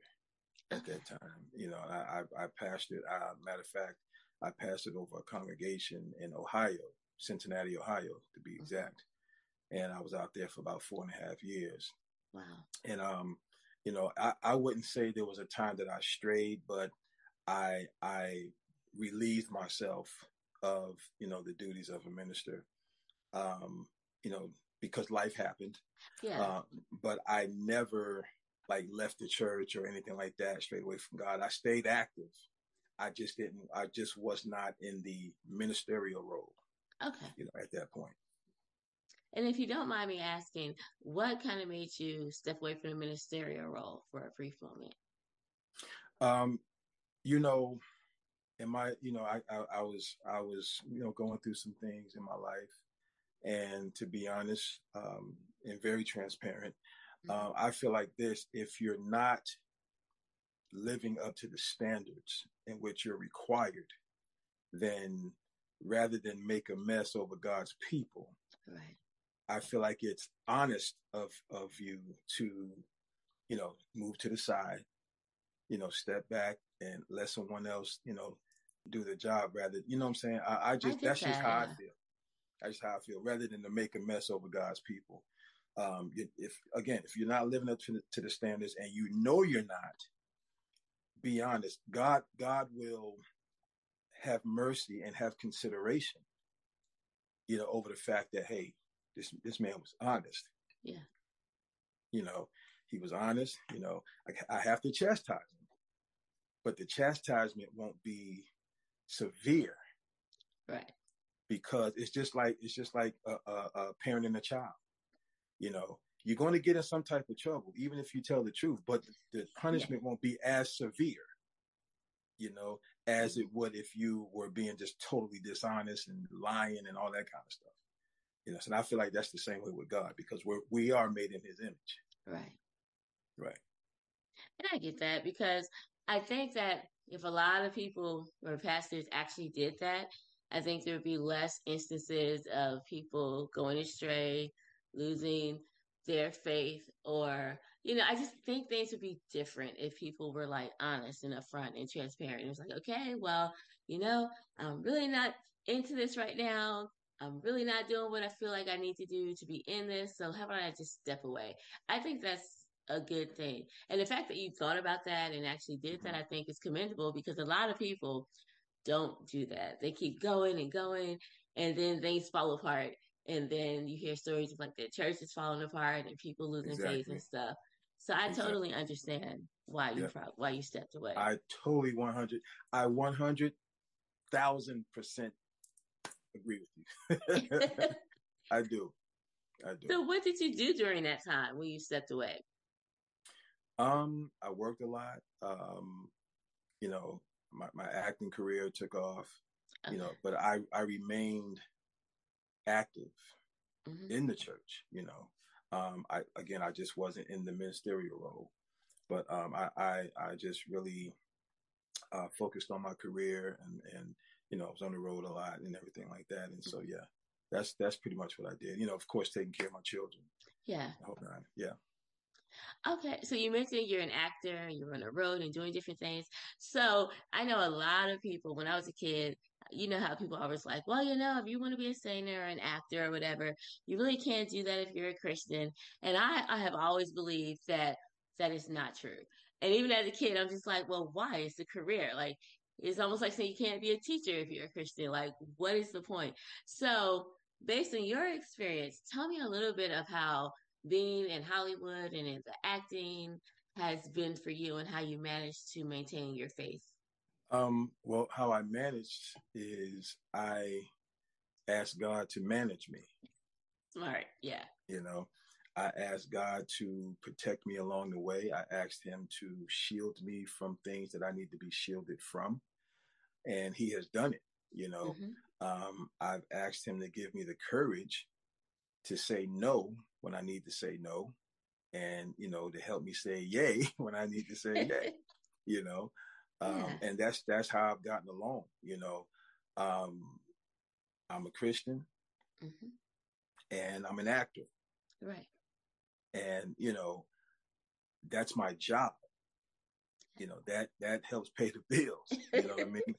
At 0.72 0.84
that 0.88 1.05
time, 1.05 1.46
you 1.55 1.70
know, 1.70 1.77
I, 1.77 1.94
I, 1.94 2.44
I 2.44 2.46
pastored. 2.60 3.05
Uh, 3.08 3.34
matter 3.46 3.62
of 3.62 3.67
fact, 3.67 3.98
I 4.44 4.50
pastored 4.50 4.96
over 4.96 5.18
a 5.18 5.24
congregation 5.24 6.13
in 6.20 6.34
Ohio, 6.34 6.77
Cincinnati, 7.18 7.77
Ohio, 7.77 8.22
to 8.34 8.39
be 8.39 8.56
exact. 8.56 9.04
And 9.72 9.92
I 9.92 10.01
was 10.01 10.13
out 10.13 10.30
there 10.36 10.48
for 10.48 10.62
about 10.62 10.84
four 10.84 11.04
and 11.04 11.12
a 11.12 11.27
half 11.27 11.44
years. 11.44 11.92
Wow. 12.34 12.42
And, 12.84 13.01
um, 13.01 13.38
you 13.84 13.92
know, 13.92 14.12
I, 14.18 14.34
I 14.44 14.56
wouldn't 14.56 14.86
say 14.86 15.12
there 15.12 15.25
was 15.25 15.39
a 15.39 15.46
time 15.46 15.75
that 15.77 15.88
I 15.89 15.98
strayed, 16.01 16.62
but 16.68 16.89
I, 17.48 17.86
I 18.01 18.46
relieved 18.98 19.51
myself 19.51 20.10
of, 20.62 20.98
you 21.20 21.27
know, 21.27 21.42
the 21.42 21.54
duties 21.54 21.89
of 21.89 22.06
a 22.06 22.10
minister. 22.10 22.65
Um, 23.34 23.88
you 24.24 24.32
know, 24.32 24.50
because 24.82 25.12
life 25.12 25.36
happened. 25.36 25.77
Yeah. 26.24 26.42
Uh, 26.42 26.62
but 27.01 27.20
I 27.27 27.48
never 27.56 28.25
like 28.68 28.86
left 28.92 29.20
the 29.20 29.27
church 29.27 29.75
or 29.75 29.86
anything 29.86 30.15
like 30.15 30.36
that 30.38 30.63
straight 30.63 30.84
away 30.84 30.98
from 30.98 31.20
God. 31.20 31.42
I 31.42 31.50
stayed 31.50 31.88
active. 31.88 32.32
I 32.99 33.09
just 33.09 33.37
didn't. 33.37 33.67
I 33.73 33.85
just 33.93 34.17
was 34.17 34.45
not 34.45 34.73
in 34.79 35.01
the 35.03 35.33
ministerial 35.49 36.23
role. 36.23 36.53
Okay. 37.05 37.25
You 37.37 37.45
know, 37.45 37.61
at 37.61 37.71
that 37.71 37.91
point. 37.91 38.13
And 39.33 39.45
if 39.45 39.59
you 39.59 39.67
don't 39.67 39.89
mind 39.89 40.09
me 40.09 40.19
asking, 40.19 40.75
what 40.99 41.43
kind 41.43 41.61
of 41.61 41.67
made 41.67 41.89
you 41.97 42.31
step 42.31 42.61
away 42.61 42.75
from 42.75 42.91
the 42.91 42.95
ministerial 42.95 43.67
role 43.67 44.03
for 44.09 44.21
a 44.21 44.31
brief 44.37 44.53
moment? 44.61 44.93
Um, 46.21 46.59
you 47.23 47.39
know, 47.39 47.77
in 48.59 48.69
my, 48.69 48.93
you 49.01 49.11
know, 49.11 49.23
I, 49.23 49.41
I, 49.53 49.79
I 49.79 49.81
was, 49.81 50.15
I 50.25 50.39
was, 50.39 50.81
you 50.89 51.03
know, 51.03 51.11
going 51.11 51.37
through 51.39 51.55
some 51.55 51.73
things 51.81 52.13
in 52.15 52.23
my 52.23 52.35
life, 52.35 52.79
and 53.43 53.93
to 53.95 54.05
be 54.05 54.27
honest, 54.27 54.79
um, 54.95 55.35
and 55.65 55.81
very 55.81 56.05
transparent, 56.05 56.73
mm-hmm. 57.27 57.31
uh, 57.31 57.51
I 57.57 57.71
feel 57.71 57.91
like 57.91 58.11
this: 58.17 58.45
if 58.53 58.79
you're 58.79 59.03
not 59.05 59.41
living 60.75 61.17
up 61.24 61.36
to 61.38 61.48
the 61.48 61.58
standards 61.58 62.46
in 62.67 62.75
which 62.75 63.05
you're 63.05 63.17
required, 63.17 63.91
then 64.74 65.32
rather 65.84 66.17
than 66.17 66.46
make 66.46 66.70
a 66.70 66.75
mess 66.75 67.15
over 67.15 67.36
God's 67.36 67.75
people, 67.89 68.29
right. 68.67 68.98
I 69.48 69.60
feel 69.60 69.82
like 69.82 70.00
it's 70.01 70.29
honest 70.48 70.96
of 71.13 71.32
of 71.51 71.72
you 71.79 72.00
to, 72.38 72.70
you 73.50 73.58
know, 73.58 73.74
move 73.96 74.17
to 74.20 74.29
the 74.29 74.38
side, 74.38 74.84
you 75.70 75.77
know, 75.77 75.89
step 75.89 76.27
back 76.29 76.58
and 76.82 77.03
let 77.10 77.29
someone 77.29 77.67
else, 77.67 78.00
you 78.05 78.13
know, 78.13 78.38
do 78.89 79.03
the 79.03 79.15
job 79.15 79.51
rather, 79.53 79.79
you 79.88 79.98
know 79.98 80.05
what 80.05 80.10
I'm 80.10 80.15
saying? 80.15 80.39
I, 80.48 80.72
I 80.72 80.75
just, 80.75 80.98
I 80.98 81.08
that's 81.08 81.20
that, 81.22 81.27
just 81.27 81.41
how 81.41 81.50
yeah. 81.50 81.60
I 81.60 81.65
feel. 81.75 81.96
That's 82.62 82.74
just 82.74 82.84
how 82.84 82.96
I 82.96 83.00
feel 83.00 83.22
rather 83.24 83.48
than 83.48 83.62
to 83.63 83.70
make 83.70 83.96
a 83.96 84.00
mess 84.00 84.29
over 84.29 84.48
God's 84.48 84.82
people. 84.82 85.24
Um, 85.77 86.12
if 86.38 86.53
again, 86.74 87.01
if 87.03 87.17
you're 87.17 87.27
not 87.27 87.48
living 87.48 87.70
up 87.70 87.79
to 87.82 87.94
the, 87.94 88.01
to 88.13 88.22
the 88.22 88.29
standards 88.29 88.75
and 88.79 88.89
you 88.91 89.10
know 89.12 89.44
you're 89.44 89.65
not, 89.65 89.96
be 91.25 91.41
honest. 91.41 91.79
God, 91.89 92.22
God 92.39 92.67
will 92.72 93.15
have 94.22 94.41
mercy 94.46 95.01
and 95.03 95.15
have 95.15 95.39
consideration, 95.39 96.22
you 97.48 97.58
know, 97.58 97.67
over 97.72 97.89
the 97.89 97.96
fact 97.96 98.27
that, 98.34 98.46
Hey, 98.46 98.75
this, 99.17 99.34
this 99.44 99.60
man 99.60 99.74
was 99.74 99.96
honest. 100.00 100.44
Yeah. 100.84 101.01
You 102.12 102.24
know, 102.24 102.48
he 102.88 103.00
was 103.00 103.12
honest, 103.12 103.58
you 103.74 103.79
know, 103.79 104.03
I, 104.29 104.58
I 104.58 104.62
have 104.62 104.82
to 104.82 104.91
chastise 104.91 105.38
him, 105.38 105.67
but 106.63 106.77
the 106.77 106.86
chastisement 106.86 107.70
won't 107.75 108.01
be 108.03 108.44
severe. 109.08 109.75
Right. 110.70 110.91
Because 111.50 111.94
it's 111.96 112.12
just 112.12 112.36
like, 112.36 112.55
it's 112.62 112.75
just 112.75 112.94
like 112.94 113.15
a, 113.25 113.51
a, 113.51 113.70
a 113.75 113.94
parent 114.03 114.27
and 114.27 114.38
a 114.38 114.41
child, 114.41 114.77
you 115.58 115.72
know, 115.72 115.98
you're 116.25 116.36
going 116.36 116.53
to 116.53 116.60
get 116.60 116.75
in 116.75 116.84
some 116.84 117.03
type 117.03 117.29
of 117.29 117.38
trouble, 117.38 117.72
even 117.77 118.00
if 118.00 118.13
you 118.13 118.22
tell 118.22 118.44
the 118.44 118.51
truth, 118.51 118.79
but 118.88 119.03
the 119.32 119.46
punishment 119.55 120.01
yeah. 120.01 120.08
won't 120.08 120.22
be 120.22 120.38
as 120.44 120.75
severe, 120.75 121.25
you 122.39 122.51
know, 122.53 122.79
as 123.05 123.38
it 123.38 123.46
would 123.53 123.75
if 123.75 123.96
you 123.96 124.27
were 124.34 124.50
being 124.50 124.75
just 124.75 125.00
totally 125.00 125.39
dishonest 125.39 126.08
and 126.08 126.25
lying 126.32 126.82
and 126.88 126.98
all 126.98 127.12
that 127.12 127.32
kind 127.32 127.44
of 127.46 127.51
stuff. 127.51 127.72
You 128.48 128.53
know, 128.53 128.60
so 128.60 128.75
I 128.75 128.82
feel 128.82 128.98
like 128.98 129.12
that's 129.12 129.32
the 129.32 129.38
same 129.38 129.62
way 129.62 129.72
with 129.72 129.88
God 129.88 130.13
because 130.17 130.44
we're 130.44 130.60
we 130.72 130.91
are 130.91 131.10
made 131.10 131.32
in 131.32 131.41
His 131.41 131.60
image. 131.60 131.98
Right. 132.27 132.53
Right. 133.38 133.58
And 134.60 134.67
I 134.74 134.77
get 134.77 135.00
that 135.00 135.24
because 135.24 135.67
I 136.08 136.20
think 136.20 136.53
that 136.53 136.86
if 137.08 137.24
a 137.24 137.29
lot 137.29 137.63
of 137.63 137.74
people 137.74 138.27
or 138.44 138.58
pastors 138.58 139.05
actually 139.12 139.50
did 139.50 139.75
that, 139.79 140.08
I 140.51 140.62
think 140.62 140.84
there 140.84 140.96
would 140.96 141.03
be 141.03 141.17
less 141.17 141.60
instances 141.65 142.48
of 142.53 142.86
people 142.86 143.50
going 143.53 143.77
astray, 143.77 144.51
losing 144.94 145.60
their 146.05 146.31
faith, 146.31 146.89
or 147.03 147.59
you 147.83 147.95
know, 147.95 148.03
I 148.09 148.15
just 148.15 148.33
think 148.45 148.67
things 148.67 148.91
would 148.91 149.01
be 149.01 149.19
different 149.31 149.74
if 149.77 149.95
people 149.95 150.33
were 150.33 150.47
like 150.47 150.71
honest 150.79 151.24
and 151.24 151.33
upfront 151.33 151.79
and 151.79 151.89
transparent. 151.89 152.43
It 152.43 152.50
was 152.50 152.59
like, 152.59 152.71
okay, 152.77 153.13
well, 153.19 153.53
you 153.88 154.00
know, 154.00 154.27
I'm 154.57 154.81
really 154.81 155.07
not 155.07 155.35
into 155.67 155.93
this 155.95 156.17
right 156.17 156.35
now. 156.35 156.89
I'm 157.21 157.39
really 157.43 157.63
not 157.63 157.88
doing 157.88 158.12
what 158.12 158.24
I 158.24 158.27
feel 158.27 158.50
like 158.50 158.67
I 158.67 158.77
need 158.77 158.97
to 158.97 159.05
do 159.05 159.35
to 159.35 159.45
be 159.45 159.63
in 159.67 159.88
this. 159.88 160.17
So 160.17 160.31
how 160.31 160.45
about 160.45 160.63
I 160.63 160.74
just 160.75 161.00
step 161.00 161.24
away? 161.24 161.55
I 161.88 162.00
think 162.00 162.21
that's 162.21 162.65
a 162.89 163.00
good 163.00 163.35
thing. 163.35 163.63
And 163.89 164.00
the 164.00 164.05
fact 164.05 164.27
that 164.29 164.38
you 164.38 164.50
thought 164.51 164.77
about 164.77 165.05
that 165.05 165.31
and 165.31 165.45
actually 165.45 165.77
did 165.77 166.01
that, 166.03 166.13
mm-hmm. 166.13 166.21
I 166.21 166.24
think 166.24 166.50
is 166.50 166.59
commendable 166.59 167.13
because 167.13 167.38
a 167.38 167.45
lot 167.45 167.69
of 167.69 167.79
people 167.79 168.27
don't 168.85 169.15
do 169.27 169.45
that. 169.47 169.79
They 169.81 169.91
keep 169.91 170.21
going 170.21 170.59
and 170.59 170.71
going 170.71 171.17
and 171.55 171.75
then 171.75 172.01
things 172.01 172.29
fall 172.29 172.53
apart. 172.53 172.91
And 173.27 173.50
then 173.50 173.88
you 173.88 173.98
hear 173.98 174.15
stories 174.15 174.51
of 174.51 174.60
like 174.60 174.75
the 174.77 174.88
church 174.88 175.22
is 175.22 175.34
falling 175.34 175.63
apart 175.63 176.05
and 176.08 176.17
people 176.17 176.51
losing 176.51 176.74
exactly. 176.74 176.98
faith 176.98 177.08
and 177.10 177.22
stuff. 177.22 177.55
So 177.98 178.13
I 178.13 178.27
exactly. 178.27 178.44
totally 178.44 178.74
understand 178.74 179.41
why 179.65 179.91
you 179.91 180.08
pro- 180.08 180.34
why 180.36 180.50
you 180.50 180.62
stepped 180.62 180.96
away. 180.96 181.13
I 181.17 181.38
totally 181.63 181.94
100 181.96 182.39
I 182.72 182.86
100 182.86 183.53
thousand 184.32 184.86
percent 184.94 185.34
agree 186.36 186.60
with 187.10 187.20
you. 187.39 187.60
I 188.51 188.62
do. 188.62 188.91
I 189.65 189.72
do. 189.79 189.88
So 189.89 190.01
what 190.01 190.24
did 190.24 190.39
you 190.39 190.55
do 190.55 190.74
during 190.74 191.03
that 191.03 191.24
time 191.24 191.58
when 191.58 191.70
you 191.70 191.79
stepped 191.79 192.12
away? 192.12 192.44
Um, 193.79 194.29
I 194.44 194.51
worked 194.51 194.82
a 194.82 194.88
lot. 194.88 195.20
Um, 195.41 196.10
you 196.82 196.89
know, 196.89 197.22
my, 197.51 197.67
my 197.74 197.86
acting 197.86 198.29
career 198.29 198.70
took 198.74 198.96
off, 198.96 199.27
okay. 199.86 199.96
you 199.96 200.01
know, 200.01 200.12
but 200.24 200.36
I, 200.36 200.60
I 200.74 200.82
remained 200.82 201.60
active 202.67 203.12
mm-hmm. 203.88 204.12
in 204.12 204.27
the 204.27 204.36
church, 204.36 204.84
you 204.91 205.03
know. 205.03 205.29
Um, 205.72 206.05
I, 206.10 206.22
again, 206.36 206.62
I 206.62 206.72
just 206.72 206.95
wasn't 206.95 207.27
in 207.29 207.45
the 207.45 207.51
ministerial 207.51 208.17
role, 208.19 208.51
but, 209.10 209.25
um, 209.29 209.53
I, 209.55 209.69
I, 209.77 210.03
I 210.17 210.36
just 210.36 210.62
really, 210.67 211.13
uh, 212.12 212.27
focused 212.38 212.72
on 212.72 212.81
my 212.81 212.93
career 212.93 213.57
and, 213.65 213.81
and, 213.98 214.15
you 214.50 214.57
know, 214.57 214.65
I 214.65 214.69
was 214.69 214.81
on 214.81 214.91
the 214.91 215.00
road 215.00 215.24
a 215.24 215.31
lot 215.31 215.60
and 215.60 215.75
everything 215.75 216.07
like 216.10 216.27
that. 216.29 216.50
And 216.50 216.63
so, 216.63 216.81
yeah, 216.86 217.03
that's, 217.51 217.74
that's 217.79 217.98
pretty 217.98 218.15
much 218.15 218.38
what 218.38 218.51
I 218.51 218.55
did. 218.63 218.79
You 218.79 218.86
know, 218.86 218.95
of 218.95 219.07
course, 219.07 219.29
taking 219.29 219.53
care 219.53 219.67
of 219.67 219.74
my 219.74 219.81
children. 219.84 220.24
Yeah. 220.65 220.91
Yeah. 221.55 221.74
Okay, 222.88 223.19
so 223.24 223.36
you 223.36 223.51
mentioned 223.51 223.88
you're 223.88 224.01
an 224.01 224.12
actor, 224.12 224.69
you're 224.69 224.93
on 224.93 225.01
the 225.01 225.12
road 225.12 225.41
and 225.41 225.53
doing 225.53 225.74
different 225.74 226.00
things. 226.00 226.27
So 226.57 227.10
I 227.34 227.43
know 227.43 227.57
a 227.57 227.69
lot 227.69 228.10
of 228.10 228.22
people, 228.22 228.55
when 228.55 228.67
I 228.67 228.77
was 228.77 228.88
a 228.88 228.93
kid, 228.93 229.36
you 229.72 229.88
know 229.88 230.00
how 230.00 230.15
people 230.15 230.38
always 230.38 230.65
like, 230.65 230.86
well, 230.88 231.03
you 231.03 231.15
know, 231.15 231.39
if 231.39 231.48
you 231.48 231.60
want 231.60 231.74
to 231.74 231.77
be 231.77 231.89
a 231.89 231.93
singer 231.93 232.41
or 232.41 232.45
an 232.45 232.60
actor 232.60 233.05
or 233.05 233.12
whatever, 233.12 233.55
you 233.88 233.98
really 233.98 234.17
can't 234.17 234.50
do 234.50 234.63
that 234.63 234.79
if 234.79 234.93
you're 234.93 235.10
a 235.10 235.15
Christian. 235.15 235.72
And 236.03 236.17
I, 236.17 236.43
I 236.48 236.57
have 236.60 236.74
always 236.74 237.12
believed 237.12 237.62
that 237.67 237.98
that 238.39 238.51
is 238.51 238.69
not 238.69 238.95
true. 238.95 239.17
And 239.62 239.74
even 239.74 239.91
as 239.91 240.07
a 240.07 240.12
kid, 240.12 240.38
I'm 240.38 240.50
just 240.50 240.67
like, 240.67 240.88
well, 240.89 241.10
why? 241.13 241.38
It's 241.38 241.60
a 241.60 241.65
career. 241.65 242.12
Like, 242.15 242.36
it's 242.79 243.00
almost 243.00 243.22
like 243.22 243.34
saying 243.34 243.55
you 243.57 243.65
can't 243.65 243.81
be 243.81 243.91
a 243.91 243.98
teacher 243.98 244.38
if 244.38 244.50
you're 244.50 244.65
a 244.65 244.69
Christian. 244.72 245.12
Like, 245.12 245.34
what 245.57 245.75
is 245.75 245.91
the 245.91 246.01
point? 246.01 246.36
So, 246.65 247.25
based 247.65 247.95
on 247.95 248.03
your 248.03 248.27
experience, 248.27 249.01
tell 249.12 249.27
me 249.27 249.39
a 249.39 249.48
little 249.48 249.74
bit 249.74 249.91
of 249.91 250.07
how 250.07 250.51
being 250.88 251.29
in 251.29 251.41
Hollywood 251.41 252.12
and 252.12 252.27
in 252.27 252.41
the 252.45 252.53
acting 252.63 253.39
has 253.77 254.07
been 254.10 254.36
for 254.36 254.51
you 254.51 254.77
and 254.77 254.88
how 254.88 255.01
you 255.01 255.17
managed 255.17 255.74
to 255.74 255.84
maintain 255.84 256.36
your 256.36 256.50
faith? 256.50 256.84
Um, 257.51 257.91
well, 258.03 258.27
how 258.31 258.51
I 258.51 258.63
managed 258.63 259.37
is 259.53 260.15
I 260.33 260.81
asked 261.67 261.99
God 261.99 262.29
to 262.29 262.41
manage 262.41 262.87
me. 262.89 262.99
Smart, 263.93 264.25
yeah. 264.41 264.63
You 264.87 265.01
know, 265.01 265.27
I 265.77 265.91
asked 265.97 266.31
God 266.31 266.65
to 266.79 267.15
protect 267.21 267.65
me 267.65 267.77
along 267.77 268.11
the 268.11 268.19
way. 268.19 268.51
I 268.53 268.63
asked 268.73 269.05
Him 269.05 269.27
to 269.39 269.49
shield 269.67 270.17
me 270.23 270.45
from 270.45 270.77
things 270.83 271.11
that 271.11 271.23
I 271.23 271.31
need 271.31 271.51
to 271.51 271.57
be 271.57 271.69
shielded 271.71 272.19
from. 272.21 272.61
And 273.45 273.73
He 273.73 273.91
has 273.91 274.07
done 274.07 274.33
it. 274.33 274.41
You 274.71 274.89
know, 274.89 275.15
mm-hmm. 275.19 275.65
um, 275.65 276.09
I've 276.19 276.43
asked 276.51 276.87
Him 276.87 276.99
to 277.01 277.09
give 277.09 277.33
me 277.33 277.43
the 277.43 277.55
courage 277.69 278.27
to 279.05 279.15
say 279.17 279.47
no 279.49 279.93
when 280.21 280.33
I 280.33 280.41
need 280.41 280.65
to 280.65 280.71
say 280.71 280.97
no, 280.99 281.33
and 281.93 282.33
you 282.37 282.49
know 282.49 282.69
to 282.69 282.79
help 282.79 283.03
me 283.03 283.13
say 283.13 283.39
yay 283.39 283.87
when 283.97 284.15
I 284.15 284.25
need 284.25 284.47
to 284.49 284.55
say 284.55 284.73
yay. 284.73 285.13
You 285.67 285.83
know, 285.83 286.11
um, 286.62 286.77
yeah. 286.77 287.09
and 287.09 287.17
that's 287.17 287.43
that's 287.47 287.69
how 287.69 287.91
I've 287.91 288.03
gotten 288.03 288.29
along. 288.29 288.63
You 288.81 288.97
know, 288.97 289.25
um, 289.77 290.21
I'm 291.29 291.45
a 291.45 291.51
Christian, 291.51 292.05
mm-hmm. 292.63 293.75
and 293.75 294.05
I'm 294.05 294.19
an 294.19 294.27
actor. 294.27 294.67
Right. 295.21 295.47
And 296.33 296.75
you 296.77 296.93
know, 296.93 297.25
that's 298.29 298.55
my 298.55 298.74
job. 298.74 299.12
You 300.38 300.47
know 300.47 300.59
that 300.67 300.89
that 301.00 301.21
helps 301.29 301.50
pay 301.57 301.71
the 301.71 301.81
bills. 301.89 302.27
You 302.53 302.63
know 302.63 302.75
what 302.75 302.81
I 302.81 302.89
mean? 302.89 303.01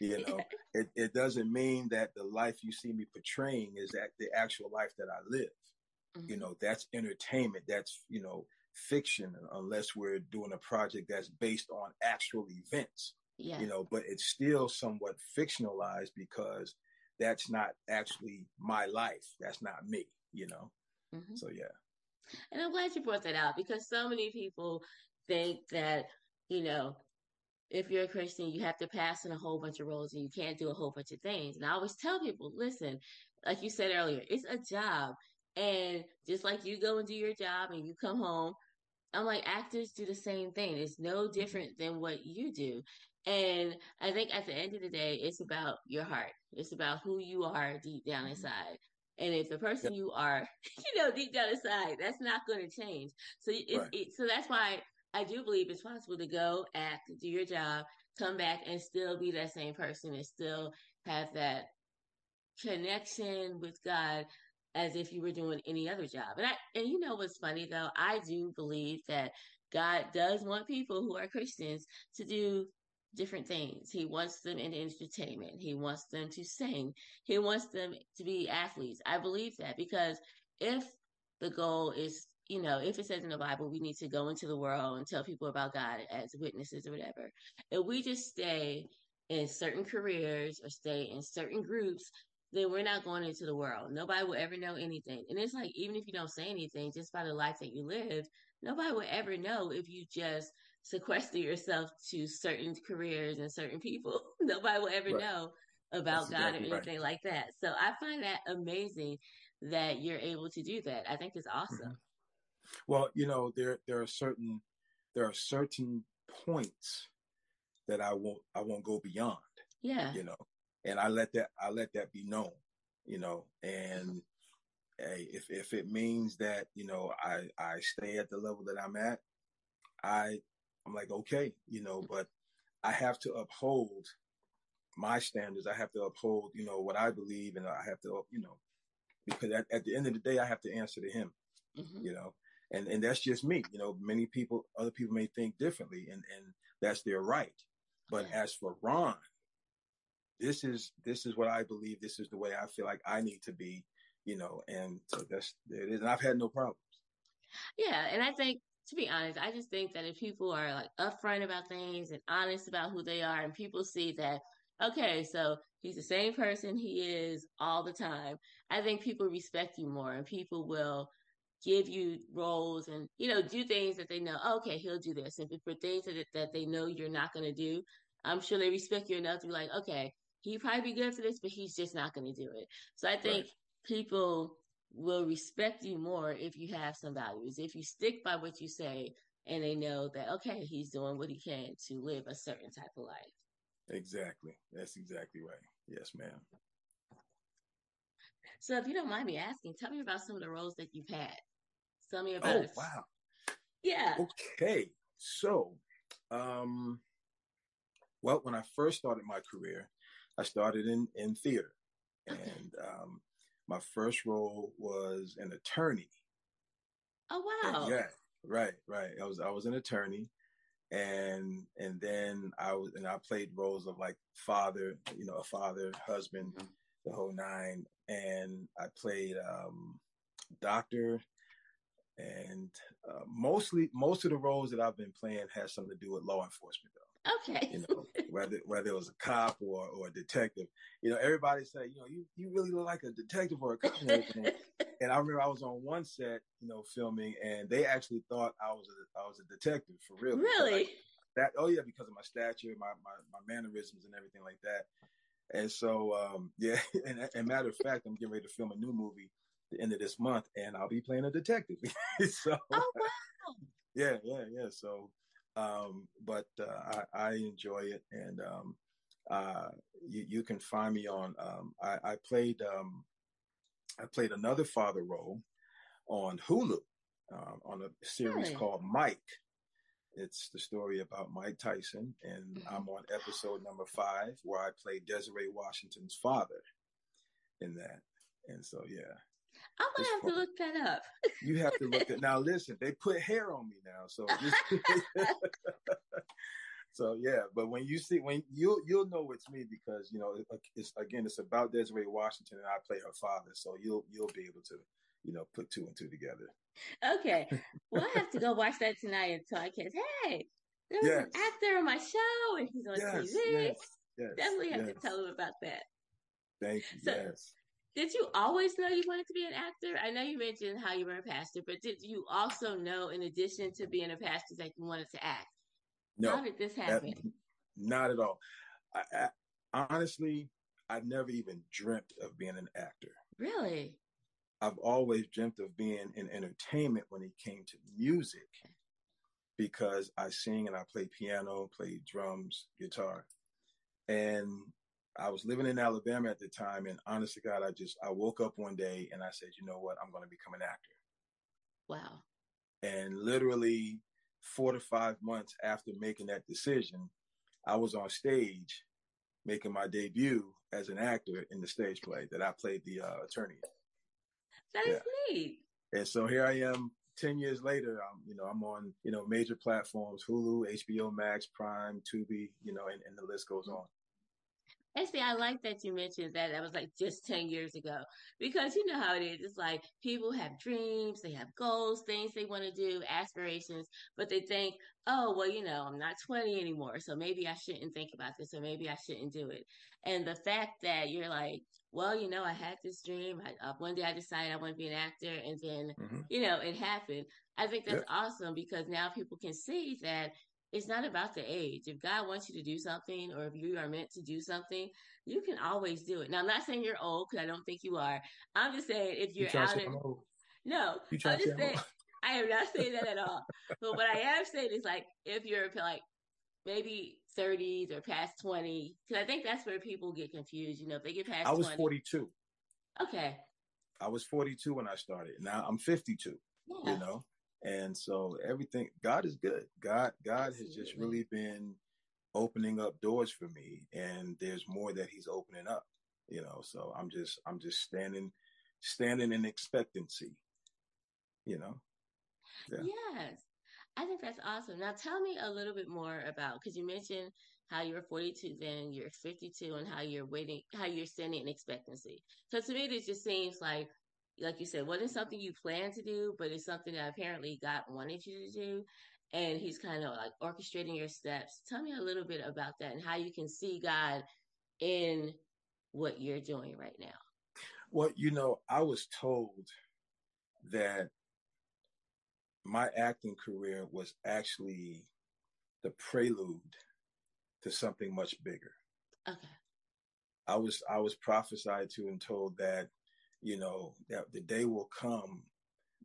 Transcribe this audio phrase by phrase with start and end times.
[0.00, 0.80] You know, yeah.
[0.80, 4.70] it, it doesn't mean that the life you see me portraying is that the actual
[4.72, 5.48] life that I live.
[6.16, 6.30] Mm-hmm.
[6.30, 7.64] You know, that's entertainment.
[7.66, 13.14] That's, you know, fiction unless we're doing a project that's based on actual events.
[13.38, 13.60] Yeah.
[13.60, 16.74] You know, but it's still somewhat fictionalized because
[17.20, 19.34] that's not actually my life.
[19.40, 20.70] That's not me, you know.
[21.14, 21.36] Mm-hmm.
[21.36, 21.64] So yeah.
[22.52, 24.82] And I'm glad you brought that out because so many people
[25.28, 26.06] think that,
[26.48, 26.96] you know,
[27.70, 30.22] if you're a Christian, you have to pass in a whole bunch of roles and
[30.22, 31.56] you can't do a whole bunch of things.
[31.56, 32.98] And I always tell people, listen,
[33.44, 35.14] like you said earlier, it's a job.
[35.58, 38.54] And just like you go and do your job and you come home,
[39.12, 40.76] I'm like, actors do the same thing.
[40.76, 42.82] It's no different than what you do.
[43.26, 46.32] And I think at the end of the day, it's about your heart.
[46.52, 48.30] It's about who you are deep down mm-hmm.
[48.30, 48.78] inside.
[49.18, 50.48] And if the person you are,
[50.94, 53.10] you know, deep down inside, that's not going to change.
[53.40, 53.88] So it's, right.
[53.92, 54.76] it, so that's why
[55.12, 57.84] I do believe it's possible to go act, do your job,
[58.18, 60.72] come back and still be that same person and still
[61.06, 61.64] have that
[62.62, 64.26] connection with God
[64.74, 66.36] as if you were doing any other job.
[66.36, 67.88] And I, and you know what's funny though?
[67.96, 69.32] I do believe that
[69.72, 72.66] God does want people who are Christians to do
[73.14, 73.90] different things.
[73.90, 75.52] He wants them in entertainment.
[75.58, 76.92] He wants them to sing.
[77.24, 79.00] He wants them to be athletes.
[79.06, 80.18] I believe that because
[80.60, 80.84] if
[81.40, 84.28] the goal is, you know, if it says in the Bible, we need to go
[84.28, 87.30] into the world and tell people about God as witnesses or whatever.
[87.70, 88.88] If we just stay
[89.28, 92.10] in certain careers or stay in certain groups,
[92.52, 93.92] then we're not going into the world.
[93.92, 95.24] Nobody will ever know anything.
[95.28, 97.84] And it's like, even if you don't say anything, just by the life that you
[97.86, 98.26] live,
[98.62, 100.52] nobody will ever know if you just
[100.82, 104.22] sequester yourself to certain careers and certain people.
[104.40, 105.20] Nobody will ever right.
[105.20, 105.50] know
[105.92, 107.10] about That's God exactly or anything right.
[107.10, 107.50] like that.
[107.62, 109.18] So I find that amazing
[109.62, 111.04] that you're able to do that.
[111.10, 111.78] I think it's awesome.
[111.78, 111.92] Mm-hmm.
[112.86, 114.60] Well, you know, there there are certain
[115.14, 116.04] there are certain
[116.44, 117.08] points
[117.86, 119.36] that I won't I won't go beyond.
[119.82, 120.12] Yeah.
[120.12, 120.36] You know,
[120.84, 122.52] and I let that I let that be known.
[123.06, 124.22] You know, and
[124.98, 128.82] hey, if if it means that you know I I stay at the level that
[128.82, 129.20] I'm at,
[130.02, 130.38] I
[130.86, 132.26] I'm like, okay, you know, but
[132.82, 134.06] I have to uphold
[134.96, 135.66] my standards.
[135.66, 138.56] I have to uphold, you know, what I believe, and I have to, you know,
[139.26, 141.32] because at, at the end of the day, I have to answer to him,
[141.78, 142.04] mm-hmm.
[142.04, 142.34] you know,
[142.70, 143.62] and and that's just me.
[143.72, 146.46] You know, many people, other people may think differently, and and
[146.80, 147.52] that's their right.
[148.10, 148.42] But yeah.
[148.42, 149.14] as for Ron,
[150.40, 152.00] this is this is what I believe.
[152.00, 153.84] This is the way I feel like I need to be,
[154.24, 156.00] you know, and so that's it is.
[156.00, 156.76] And I've had no problems.
[157.76, 160.88] Yeah, and I think to be honest, I just think that if people are like
[160.98, 164.40] upfront about things and honest about who they are, and people see that,
[164.82, 168.38] okay, so he's the same person he is all the time,
[168.70, 171.08] I think people respect you more and people will
[171.64, 175.38] give you roles and, you know, do things that they know, okay, he'll do this.
[175.38, 177.82] And for things that, that they know you're not going to do,
[178.24, 181.22] I'm sure they respect you enough to be like, okay, he'd probably be good for
[181.22, 182.66] this, but he's just not going to do it.
[182.96, 183.46] So I think right.
[183.84, 184.56] people
[184.92, 187.58] will respect you more if you have some values.
[187.58, 189.14] If you stick by what you say
[189.46, 192.90] and they know that, okay, he's doing what he can to live a certain type
[192.96, 193.32] of life.
[193.90, 194.56] Exactly.
[194.72, 195.56] That's exactly right.
[195.86, 196.40] Yes, ma'am.
[198.60, 200.88] So if you don't mind me asking, tell me about some of the roles that
[200.92, 201.36] you've had.
[202.10, 202.70] Tell me about Oh, it.
[202.76, 203.04] wow.
[203.82, 204.14] Yeah.
[204.18, 204.90] Okay.
[205.16, 205.74] So,
[206.30, 207.00] um,
[208.22, 209.90] well, when I first started my career,
[210.38, 211.72] I started in, in theater.
[212.28, 213.20] And um,
[213.68, 216.08] my first role was an attorney.
[217.30, 217.82] Oh wow!
[217.82, 218.06] And yeah,
[218.46, 219.10] right, right.
[219.20, 220.28] I was I was an attorney,
[220.90, 225.44] and and then I was and I played roles of like father, you know, a
[225.44, 226.66] father, husband, mm-hmm.
[227.04, 227.84] the whole nine.
[228.08, 229.98] And I played um,
[230.62, 231.20] doctor,
[232.16, 232.70] and
[233.08, 236.24] uh, mostly most of the roles that I've been playing has something to do with
[236.24, 237.07] law enforcement, though.
[237.36, 237.70] Okay.
[237.72, 240.66] You know, whether whether it was a cop or, or a detective.
[241.02, 243.78] You know, everybody say, you know, you, you really look like a detective or a
[243.78, 243.92] cop.
[244.00, 244.10] And,
[245.00, 248.54] and I remember I was on one set, you know, filming, and they actually thought
[248.60, 250.36] I was a I was a detective for real.
[250.36, 250.82] Really?
[250.82, 250.86] I,
[251.36, 254.86] that oh yeah, because of my stature, my, my my mannerisms, and everything like that.
[255.54, 258.76] And so, um, yeah, and, and matter of fact, I'm getting ready to film a
[258.76, 259.30] new movie
[259.70, 261.76] the end of this month, and I'll be playing a detective.
[262.30, 263.54] so, oh wow!
[263.94, 264.68] Yeah, yeah, yeah.
[264.70, 265.10] So,
[265.58, 268.76] um, but uh, I, I, enjoy it, and um,
[269.28, 269.68] uh,
[270.08, 271.34] you, you, can find me on.
[271.38, 273.04] Um, I, I, played um,
[274.00, 275.40] I played another father role
[276.08, 276.78] on Hulu
[277.34, 278.54] uh, on a series really?
[278.54, 279.18] called Mike.
[280.14, 282.74] It's the story about Mike Tyson, and mm-hmm.
[282.74, 286.62] I'm on episode number five where I play Desiree Washington's father
[287.60, 288.00] in that.
[288.48, 289.14] And so, yeah,
[289.80, 291.02] I'm gonna have to look that up.
[291.42, 292.38] you have to look at now.
[292.38, 294.26] Listen, they put hair on me now, so
[296.92, 297.42] so yeah.
[297.54, 300.34] But when you see when you you'll know it's me because you know
[300.74, 304.46] it's again it's about Desiree Washington and I play her father, so you'll you'll be
[304.46, 304.74] able to
[305.24, 306.50] you know put two and two together.
[307.20, 307.46] Okay,
[307.90, 309.94] well I have to go watch that tonight and tell kids,
[310.24, 310.46] hey,
[310.90, 311.24] there was yes.
[311.24, 313.52] an actor on my show and he's on yes, TV.
[313.52, 313.76] Yes,
[314.18, 315.82] yes, Definitely have to tell him about that.
[316.60, 317.00] Thank you.
[317.04, 317.52] So, yes
[317.98, 319.98] did you always know you wanted to be an actor?
[320.00, 323.22] I know you mentioned how you were a pastor, but did you also know, in
[323.22, 325.48] addition to being a pastor, that you wanted to act?
[326.16, 327.10] No, how did this happen?
[327.10, 327.32] That,
[327.76, 328.38] not at all.
[328.94, 329.02] I,
[329.74, 330.48] I, honestly,
[330.88, 333.10] I never even dreamt of being an actor.
[333.36, 333.96] Really?
[334.60, 338.48] I've always dreamt of being in entertainment when it came to music
[339.56, 343.26] because I sing and I play piano, play drums, guitar.
[344.06, 344.62] And
[345.18, 348.10] I was living in Alabama at the time, and honest to God, I just I
[348.10, 350.62] woke up one day and I said, you know what, I'm going to become an
[350.62, 350.96] actor.
[351.88, 352.22] Wow.
[352.82, 354.00] And literally
[354.42, 357.10] four to five months after making that decision,
[357.66, 358.84] I was on stage
[359.44, 363.24] making my debut as an actor in the stage play that I played the uh,
[363.24, 363.56] attorney.
[364.74, 365.34] That is yeah.
[365.34, 365.58] neat.
[365.92, 369.26] And so here I am 10 years later, I'm, you know, I'm on, you know,
[369.26, 373.84] major platforms, Hulu, HBO Max, Prime, Tubi, you know, and, and the list goes on.
[375.04, 376.50] See, I like that you mentioned that.
[376.52, 377.98] That was like just 10 years ago.
[378.38, 379.40] Because you know how it is.
[379.40, 384.28] It's like people have dreams, they have goals, things they want to do, aspirations, but
[384.28, 384.74] they think,
[385.06, 387.00] oh, well, you know, I'm not 20 anymore.
[387.00, 389.64] So maybe I shouldn't think about this or maybe I shouldn't do it.
[390.04, 393.40] And the fact that you're like, well, you know, I had this dream.
[393.44, 396.20] I, uh, one day I decided I want to be an actor, and then, mm-hmm.
[396.28, 397.24] you know, it happened.
[397.56, 398.16] I think that's yeah.
[398.16, 400.32] awesome because now people can see that
[400.72, 401.84] it's not about the age.
[401.86, 404.88] If God wants you to do something or if you are meant to do something,
[405.24, 406.30] you can always do it.
[406.30, 408.20] Now, I'm not saying you're old because I don't think you are.
[408.54, 409.92] I'm just saying if you're you out in,
[410.64, 411.78] no, you I'm just saying,
[412.22, 413.46] I am not saying that at all.
[413.80, 416.02] but what I am saying is like, if you're like
[416.66, 420.80] maybe 30s or past 20, because I think that's where people get confused.
[420.80, 422.28] You know, if they get past I was 20, 42.
[423.02, 423.36] Okay.
[424.00, 425.34] I was 42 when I started.
[425.40, 426.34] Now I'm 52,
[426.84, 426.92] yeah.
[426.92, 427.24] you know?
[427.62, 429.64] And so everything, God is good.
[429.80, 430.66] God, God Absolutely.
[430.66, 431.74] has just really been
[432.34, 435.86] opening up doors for me and there's more that he's opening up,
[436.28, 436.60] you know?
[436.62, 438.30] So I'm just, I'm just standing,
[438.80, 440.36] standing in expectancy,
[441.46, 441.80] you know?
[442.70, 442.78] Yeah.
[442.82, 443.40] Yes.
[443.96, 444.78] I think that's awesome.
[444.78, 447.32] Now tell me a little bit more about, cause you mentioned
[447.68, 451.48] how you were 42 then, you're 52 and how you're waiting, how you're standing in
[451.48, 452.22] expectancy.
[452.52, 453.88] So to me, this just seems like
[454.40, 455.18] like you said, wasn't mm-hmm.
[455.18, 458.84] something you planned to do, but it's something that apparently God wanted you to do.
[459.32, 461.60] And he's kind of like orchestrating your steps.
[461.68, 464.22] Tell me a little bit about that and how you can see God
[464.80, 465.34] in
[465.92, 467.06] what you're doing right now.
[467.90, 469.68] Well, you know, I was told
[470.70, 471.08] that
[472.64, 475.04] my acting career was actually
[475.82, 476.60] the prelude
[477.62, 478.72] to something much bigger.
[479.28, 479.38] Okay.
[480.46, 482.88] I was I was prophesied to and told that
[483.42, 485.42] you know, that the day will come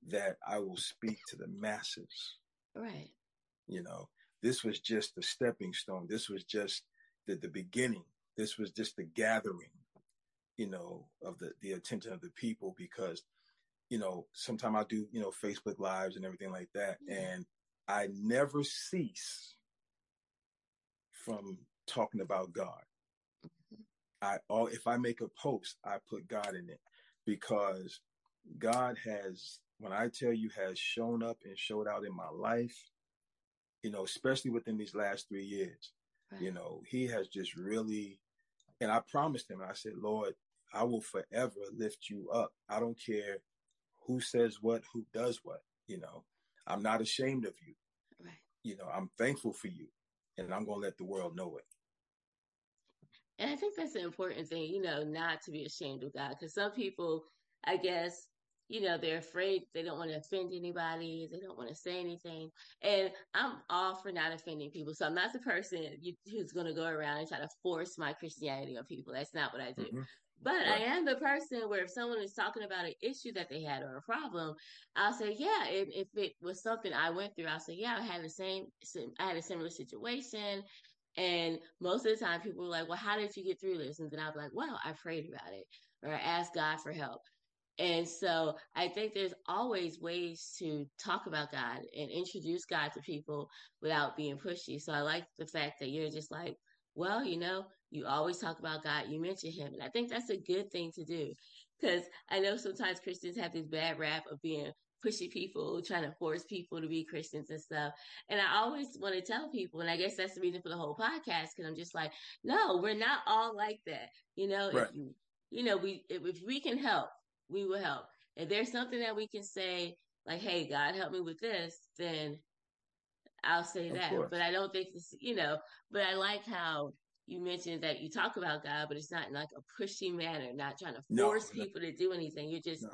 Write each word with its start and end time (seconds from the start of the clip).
that 0.08 0.38
I 0.48 0.60
will 0.60 0.78
speak 0.78 1.20
to 1.30 1.36
the 1.36 1.48
masses. 1.48 2.38
Right. 2.76 3.10
You 3.68 3.84
know, 3.84 4.10
this 4.42 4.64
was 4.64 4.80
just 4.80 5.16
the 5.16 5.24
stepping 5.24 5.74
stone. 5.74 6.08
This 6.10 6.30
was 6.30 6.44
just 6.44 6.84
the, 7.28 7.36
the 7.36 7.48
beginning. 7.48 8.04
This 8.38 8.58
was 8.58 8.72
just 8.72 8.98
the 8.98 9.04
gathering, 9.04 9.72
you 10.58 10.68
know, 10.68 11.08
of 11.24 11.38
the, 11.40 11.52
the 11.62 11.74
attention 11.74 12.12
of 12.12 12.22
the 12.22 12.32
people 12.32 12.76
because, 12.78 13.24
you 13.90 13.98
know, 13.98 14.26
sometimes 14.34 14.76
I 14.76 14.84
do, 14.90 15.08
you 15.12 15.22
know, 15.22 15.32
Facebook 15.44 15.80
lives 15.80 16.16
and 16.16 16.26
everything 16.26 16.52
like 16.52 16.70
that. 16.74 16.98
Yeah. 17.08 17.16
And 17.16 17.46
I 17.88 18.08
never 18.14 18.64
cease 18.64 19.56
from 21.12 21.58
talking 21.88 22.22
about 22.22 22.54
God. 22.54 22.82
Mm-hmm. 23.46 23.82
I 24.22 24.38
all 24.50 24.68
if 24.68 24.88
I 24.88 24.98
make 24.98 25.22
a 25.22 25.28
post, 25.42 25.78
I 25.86 25.98
put 26.10 26.28
God 26.28 26.56
in 26.56 26.70
it 26.70 26.80
because 27.26 28.00
God 28.60 28.98
has, 29.06 29.60
when 29.80 29.94
I 29.94 30.10
tell 30.10 30.34
you, 30.34 30.50
has 30.58 30.78
shown 30.78 31.24
up 31.24 31.38
and 31.46 31.58
showed 31.58 31.88
out 31.88 32.06
in 32.06 32.16
my 32.16 32.30
life, 32.30 32.92
you 33.82 33.92
know, 33.92 34.04
especially 34.04 34.52
within 34.52 34.78
these 34.78 34.96
last 34.96 35.28
three 35.30 35.46
years. 35.46 35.92
Right. 36.32 36.42
You 36.42 36.52
know, 36.52 36.82
He 36.88 37.08
has 37.08 37.28
just 37.28 37.56
really, 37.56 38.20
and 38.82 38.92
I 38.92 39.02
promised 39.10 39.50
Him, 39.50 39.62
I 39.68 39.74
said, 39.74 39.94
Lord, 39.98 40.34
I 40.74 40.84
will 40.84 41.02
forever 41.02 41.60
lift 41.72 42.10
you 42.10 42.30
up. 42.32 42.54
I 42.70 42.80
don't 42.80 42.98
care 43.00 43.38
who 44.08 44.20
says 44.20 44.58
what, 44.62 44.84
who 44.94 45.06
does 45.14 45.40
what, 45.44 45.62
you 45.88 46.00
know, 46.00 46.24
I'm 46.68 46.82
not 46.82 47.02
ashamed 47.02 47.46
of 47.46 47.54
you. 47.66 47.76
Right. 48.24 48.34
You 48.64 48.78
know, 48.78 48.88
I'm 48.94 49.10
thankful 49.18 49.54
for 49.54 49.68
you 49.68 49.88
and 50.38 50.54
I'm 50.54 50.66
going 50.66 50.82
to 50.82 50.86
let 50.86 50.98
the 50.98 51.06
world 51.06 51.36
know 51.36 51.58
it. 51.58 51.66
And 53.40 53.50
I 53.50 53.56
think 53.56 53.76
that's 53.76 53.96
an 53.96 54.04
important 54.04 54.48
thing, 54.48 54.64
you 54.64 54.82
know, 54.82 55.04
not 55.04 55.42
to 55.44 55.52
be 55.52 55.66
ashamed 55.66 56.04
of 56.04 56.14
God. 56.14 56.36
Because 56.40 56.54
some 56.54 56.72
people, 56.72 57.24
I 57.66 57.78
guess, 57.78 58.28
you 58.70 58.82
know, 58.82 58.98
they're 58.98 59.18
afraid 59.18 59.64
they 59.74 59.84
don't 59.84 59.98
want 59.98 60.12
to 60.12 60.18
offend 60.18 60.52
anybody, 60.54 61.28
they 61.32 61.40
don't 61.40 61.58
want 61.58 61.70
to 61.70 61.76
say 61.76 62.00
anything. 62.00 62.50
And 62.82 63.12
I'm 63.34 63.54
all 63.70 63.96
for 63.96 64.12
not 64.12 64.34
offending 64.34 64.72
people. 64.72 64.94
So 64.94 65.06
I'm 65.06 65.16
not 65.16 65.34
the 65.34 65.40
person 65.40 65.86
who's 66.32 66.52
going 66.52 66.68
to 66.68 66.74
go 66.74 66.86
around 66.86 67.20
and 67.20 67.28
try 67.28 67.40
to 67.40 67.50
force 67.62 67.98
my 67.98 68.14
Christianity 68.14 68.78
on 68.78 68.86
people. 68.86 69.14
That's 69.14 69.34
not 69.34 69.52
what 69.52 69.62
I 69.62 69.72
do. 69.72 69.84
Mm-hmm. 69.84 70.02
But 70.42 70.56
right. 70.56 70.82
I 70.82 70.84
am 70.96 71.06
the 71.06 71.16
person 71.16 71.70
where 71.70 71.84
if 71.84 71.92
someone 71.92 72.22
is 72.22 72.34
talking 72.34 72.64
about 72.64 72.86
an 72.86 72.94
issue 73.02 73.32
that 73.34 73.50
they 73.50 73.64
had 73.64 73.82
or 73.82 73.98
a 73.98 74.02
problem, 74.02 74.56
I'll 74.96 75.14
say, 75.14 75.36
yeah, 75.38 75.68
if, 75.70 75.88
if 75.90 76.08
it 76.16 76.34
was 76.42 76.62
something 76.62 76.92
I 76.92 77.12
went 77.12 77.36
through, 77.36 77.46
I'll 77.46 77.60
say, 77.60 77.76
yeah, 77.78 77.98
I 78.00 78.04
had 78.04 78.24
the 78.24 78.30
same, 78.30 78.66
I 79.20 79.28
had 79.28 79.38
a 79.38 79.42
similar 79.42 79.70
situation 79.70 80.64
and 81.18 81.60
most 81.80 82.06
of 82.06 82.18
the 82.18 82.26
time 82.26 82.42
people 82.42 82.64
were 82.64 82.70
like, 82.70 82.88
well, 82.88 82.98
how 82.98 83.18
did 83.18 83.36
you 83.36 83.44
get 83.44 83.60
through 83.60 83.78
this? 83.78 84.00
And 84.00 84.10
then 84.10 84.20
I'll 84.20 84.34
be 84.34 84.40
like, 84.40 84.52
well, 84.54 84.80
I 84.84 84.94
prayed 84.94 85.30
about 85.30 85.54
it 85.54 85.66
or 86.04 86.14
I 86.14 86.20
asked 86.20 86.56
God 86.56 86.80
for 86.82 86.92
help. 86.92 87.22
And 87.80 88.08
so 88.08 88.56
I 88.76 88.88
think 88.88 89.14
there's 89.14 89.34
always 89.48 90.00
ways 90.00 90.56
to 90.60 90.86
talk 91.04 91.26
about 91.26 91.52
God 91.52 91.80
and 91.98 92.12
introduce 92.12 92.66
God 92.66 92.92
to 92.94 93.02
people 93.02 93.50
without 93.82 94.16
being 94.16 94.38
pushy. 94.38 94.80
So 94.80 94.94
I 94.94 95.02
like 95.02 95.26
the 95.40 95.48
fact 95.48 95.80
that 95.80 95.90
you're 95.90 96.10
just 96.10 96.32
like, 96.32 96.56
well, 96.96 97.26
you 97.26 97.40
know, 97.40 97.66
you 97.90 98.06
always 98.06 98.38
talk 98.38 98.60
about 98.60 98.84
God, 98.84 99.06
you 99.10 99.20
mention 99.20 99.52
him. 99.52 99.74
And 99.74 99.82
I 99.82 99.90
think 99.90 100.10
that's 100.10 100.30
a 100.30 100.38
good 100.38 100.72
thing 100.72 100.92
to 100.94 101.04
do. 101.04 101.34
Because 101.80 102.04
I 102.30 102.40
know 102.40 102.58
sometimes 102.58 103.00
Christians 103.00 103.38
have 103.38 103.54
this 103.54 103.68
bad 103.68 103.98
rap 103.98 104.26
of 104.32 104.42
being 104.42 104.72
pushy 105.04 105.30
people, 105.30 105.82
trying 105.82 106.04
to 106.04 106.12
force 106.12 106.44
people 106.44 106.82
to 106.82 106.88
be 106.88 107.04
Christians 107.04 107.50
and 107.50 107.62
stuff. 107.62 107.94
And 108.30 108.40
I 108.40 108.58
always 108.58 108.98
want 109.00 109.16
to 109.16 109.22
tell 109.22 109.50
people, 109.50 109.82
and 109.82 109.90
I 109.90 109.98
guess 109.98 110.16
that's 110.16 110.36
the 110.36 110.42
reason 110.42 110.62
for 110.62 110.70
the 110.70 110.78
whole 110.78 110.96
podcast, 110.96 111.50
because 111.56 111.68
I'm 111.68 111.76
just 111.76 111.96
like, 111.96 112.12
no, 112.44 112.78
we're 112.78 112.96
not 112.98 113.20
all 113.28 113.56
like 113.56 113.80
that. 113.88 114.10
You 114.36 114.48
know, 114.48 114.72
right. 114.72 114.88
if 114.88 114.96
you, 114.96 115.14
you 115.52 115.64
know, 115.64 115.78
we 115.78 116.06
if, 116.10 116.26
if 116.26 116.42
we 116.46 116.60
can 116.60 116.78
help, 116.78 117.10
we 117.50 117.66
will 117.66 117.82
help. 117.82 118.06
If 118.36 118.50
there's 118.50 118.72
something 118.72 119.00
that 119.00 119.16
we 119.16 119.28
can 119.28 119.44
say, 119.44 119.98
like, 120.26 120.42
hey, 120.42 120.68
God 120.68 120.96
help 120.96 121.12
me 121.12 121.22
with 121.22 121.40
this, 121.40 121.78
then 122.00 122.40
I'll 123.44 123.64
say 123.64 123.90
of 123.90 123.96
that. 123.96 124.10
Course. 124.10 124.30
But 124.32 124.42
I 124.42 124.52
don't 124.52 124.72
think 124.72 124.94
this, 124.94 125.14
you 125.20 125.36
know, 125.36 125.58
but 125.92 126.02
I 126.04 126.16
like 126.16 126.46
how 126.46 126.94
you 127.28 127.44
mentioned 127.44 127.84
that 127.84 128.02
you 128.02 128.10
talk 128.10 128.38
about 128.38 128.64
God, 128.64 128.88
but 128.88 128.98
it's 128.98 129.12
not 129.12 129.28
in 129.28 129.34
like 129.34 129.50
a 129.56 129.82
pushy 129.82 130.14
manner, 130.14 130.52
not 130.54 130.78
trying 130.80 130.96
to 130.96 131.04
force 131.16 131.52
no, 131.54 131.64
people 131.64 131.82
no. 131.82 131.90
to 131.90 131.96
do 131.96 132.12
anything. 132.12 132.50
You're 132.50 132.62
just 132.62 132.84
no. 132.84 132.90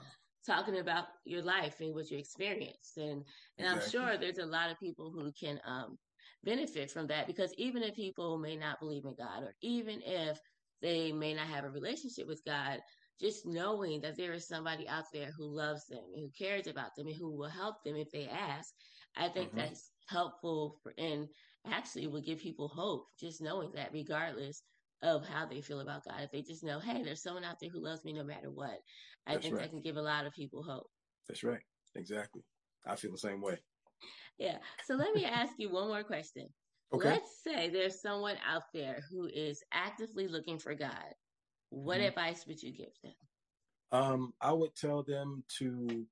Talking 0.46 0.80
about 0.80 1.06
your 1.26 1.42
life 1.42 1.76
and 1.80 1.94
what 1.94 2.10
you 2.10 2.18
experienced. 2.18 2.98
And 2.98 3.24
and 3.58 3.68
exactly. 3.68 3.82
I'm 3.82 3.90
sure 3.90 4.18
there's 4.18 4.38
a 4.38 4.46
lot 4.46 4.72
of 4.72 4.80
people 4.80 5.12
who 5.12 5.32
can 5.32 5.60
um, 5.66 5.98
benefit 6.44 6.92
from 6.92 7.08
that 7.08 7.28
because 7.28 7.54
even 7.58 7.84
if 7.84 7.96
people 7.96 8.38
may 8.38 8.56
not 8.56 8.80
believe 8.80 9.06
in 9.06 9.16
God 9.18 9.44
or 9.44 9.54
even 9.62 10.02
if 10.06 10.40
they 10.82 11.12
may 11.12 11.34
not 11.34 11.48
have 11.48 11.66
a 11.66 11.70
relationship 11.70 12.28
with 12.28 12.42
God, 12.46 12.80
just 13.20 13.46
knowing 13.46 14.00
that 14.02 14.16
there 14.16 14.34
is 14.34 14.48
somebody 14.48 14.88
out 14.88 15.06
there 15.14 15.32
who 15.38 15.46
loves 15.46 15.86
them 15.88 16.04
and 16.14 16.24
who 16.24 16.30
cares 16.38 16.68
about 16.68 16.96
them 16.96 17.08
and 17.08 17.16
who 17.16 17.36
will 17.36 17.50
help 17.50 17.76
them 17.84 17.96
if 17.96 18.10
they 18.12 18.28
ask, 18.28 18.74
I 19.18 19.28
think 19.28 19.50
mm-hmm. 19.50 19.60
that's 19.60 19.92
helpful 20.08 20.78
for, 20.82 20.94
and 20.98 21.28
actually 21.70 22.08
will 22.08 22.22
give 22.22 22.40
people 22.40 22.70
hope 22.70 23.06
just 23.20 23.42
knowing 23.42 23.72
that 23.76 23.92
regardless 23.92 24.64
of 25.02 25.26
how 25.28 25.46
they 25.46 25.62
feel 25.62 25.80
about 25.80 26.04
God. 26.06 26.22
If 26.22 26.32
they 26.32 26.42
just 26.42 26.64
know, 26.64 26.80
hey, 26.80 27.04
there's 27.04 27.24
someone 27.24 27.44
out 27.44 27.56
there 27.60 27.70
who 27.70 27.84
loves 27.84 28.04
me 28.04 28.14
no 28.14 28.24
matter 28.24 28.50
what, 28.50 28.80
I 29.28 29.34
that's 29.34 29.44
think 29.44 29.56
right. 29.56 29.64
that 29.64 29.70
can 29.70 29.82
give 29.82 29.98
a 29.98 30.02
lot 30.02 30.26
of 30.26 30.34
people 30.34 30.64
hope. 30.64 30.88
That's 31.28 31.44
right. 31.44 31.62
Exactly. 31.96 32.44
I 32.86 32.96
feel 32.96 33.12
the 33.12 33.18
same 33.18 33.42
way. 33.42 33.58
Yeah. 34.38 34.58
So 34.86 34.96
let 34.96 35.14
me 35.14 35.26
ask 35.26 35.54
you 35.58 35.70
one 35.70 35.88
more 35.88 36.04
question. 36.04 36.48
Okay. 36.94 37.10
Let's 37.10 37.44
say 37.44 37.70
there's 37.70 38.02
someone 38.02 38.38
out 38.48 38.64
there 38.74 39.02
who 39.10 39.28
is 39.34 39.62
actively 39.74 40.28
looking 40.28 40.58
for 40.58 40.74
God. 40.74 41.14
What 41.70 41.98
mm-hmm. 41.98 42.08
advice 42.08 42.46
would 42.48 42.62
you 42.62 42.72
give 42.72 42.94
them? 43.04 43.14
Um, 43.92 44.34
I 44.42 44.52
would 44.54 44.76
tell 44.76 45.04
them 45.04 45.44
to 45.60 46.06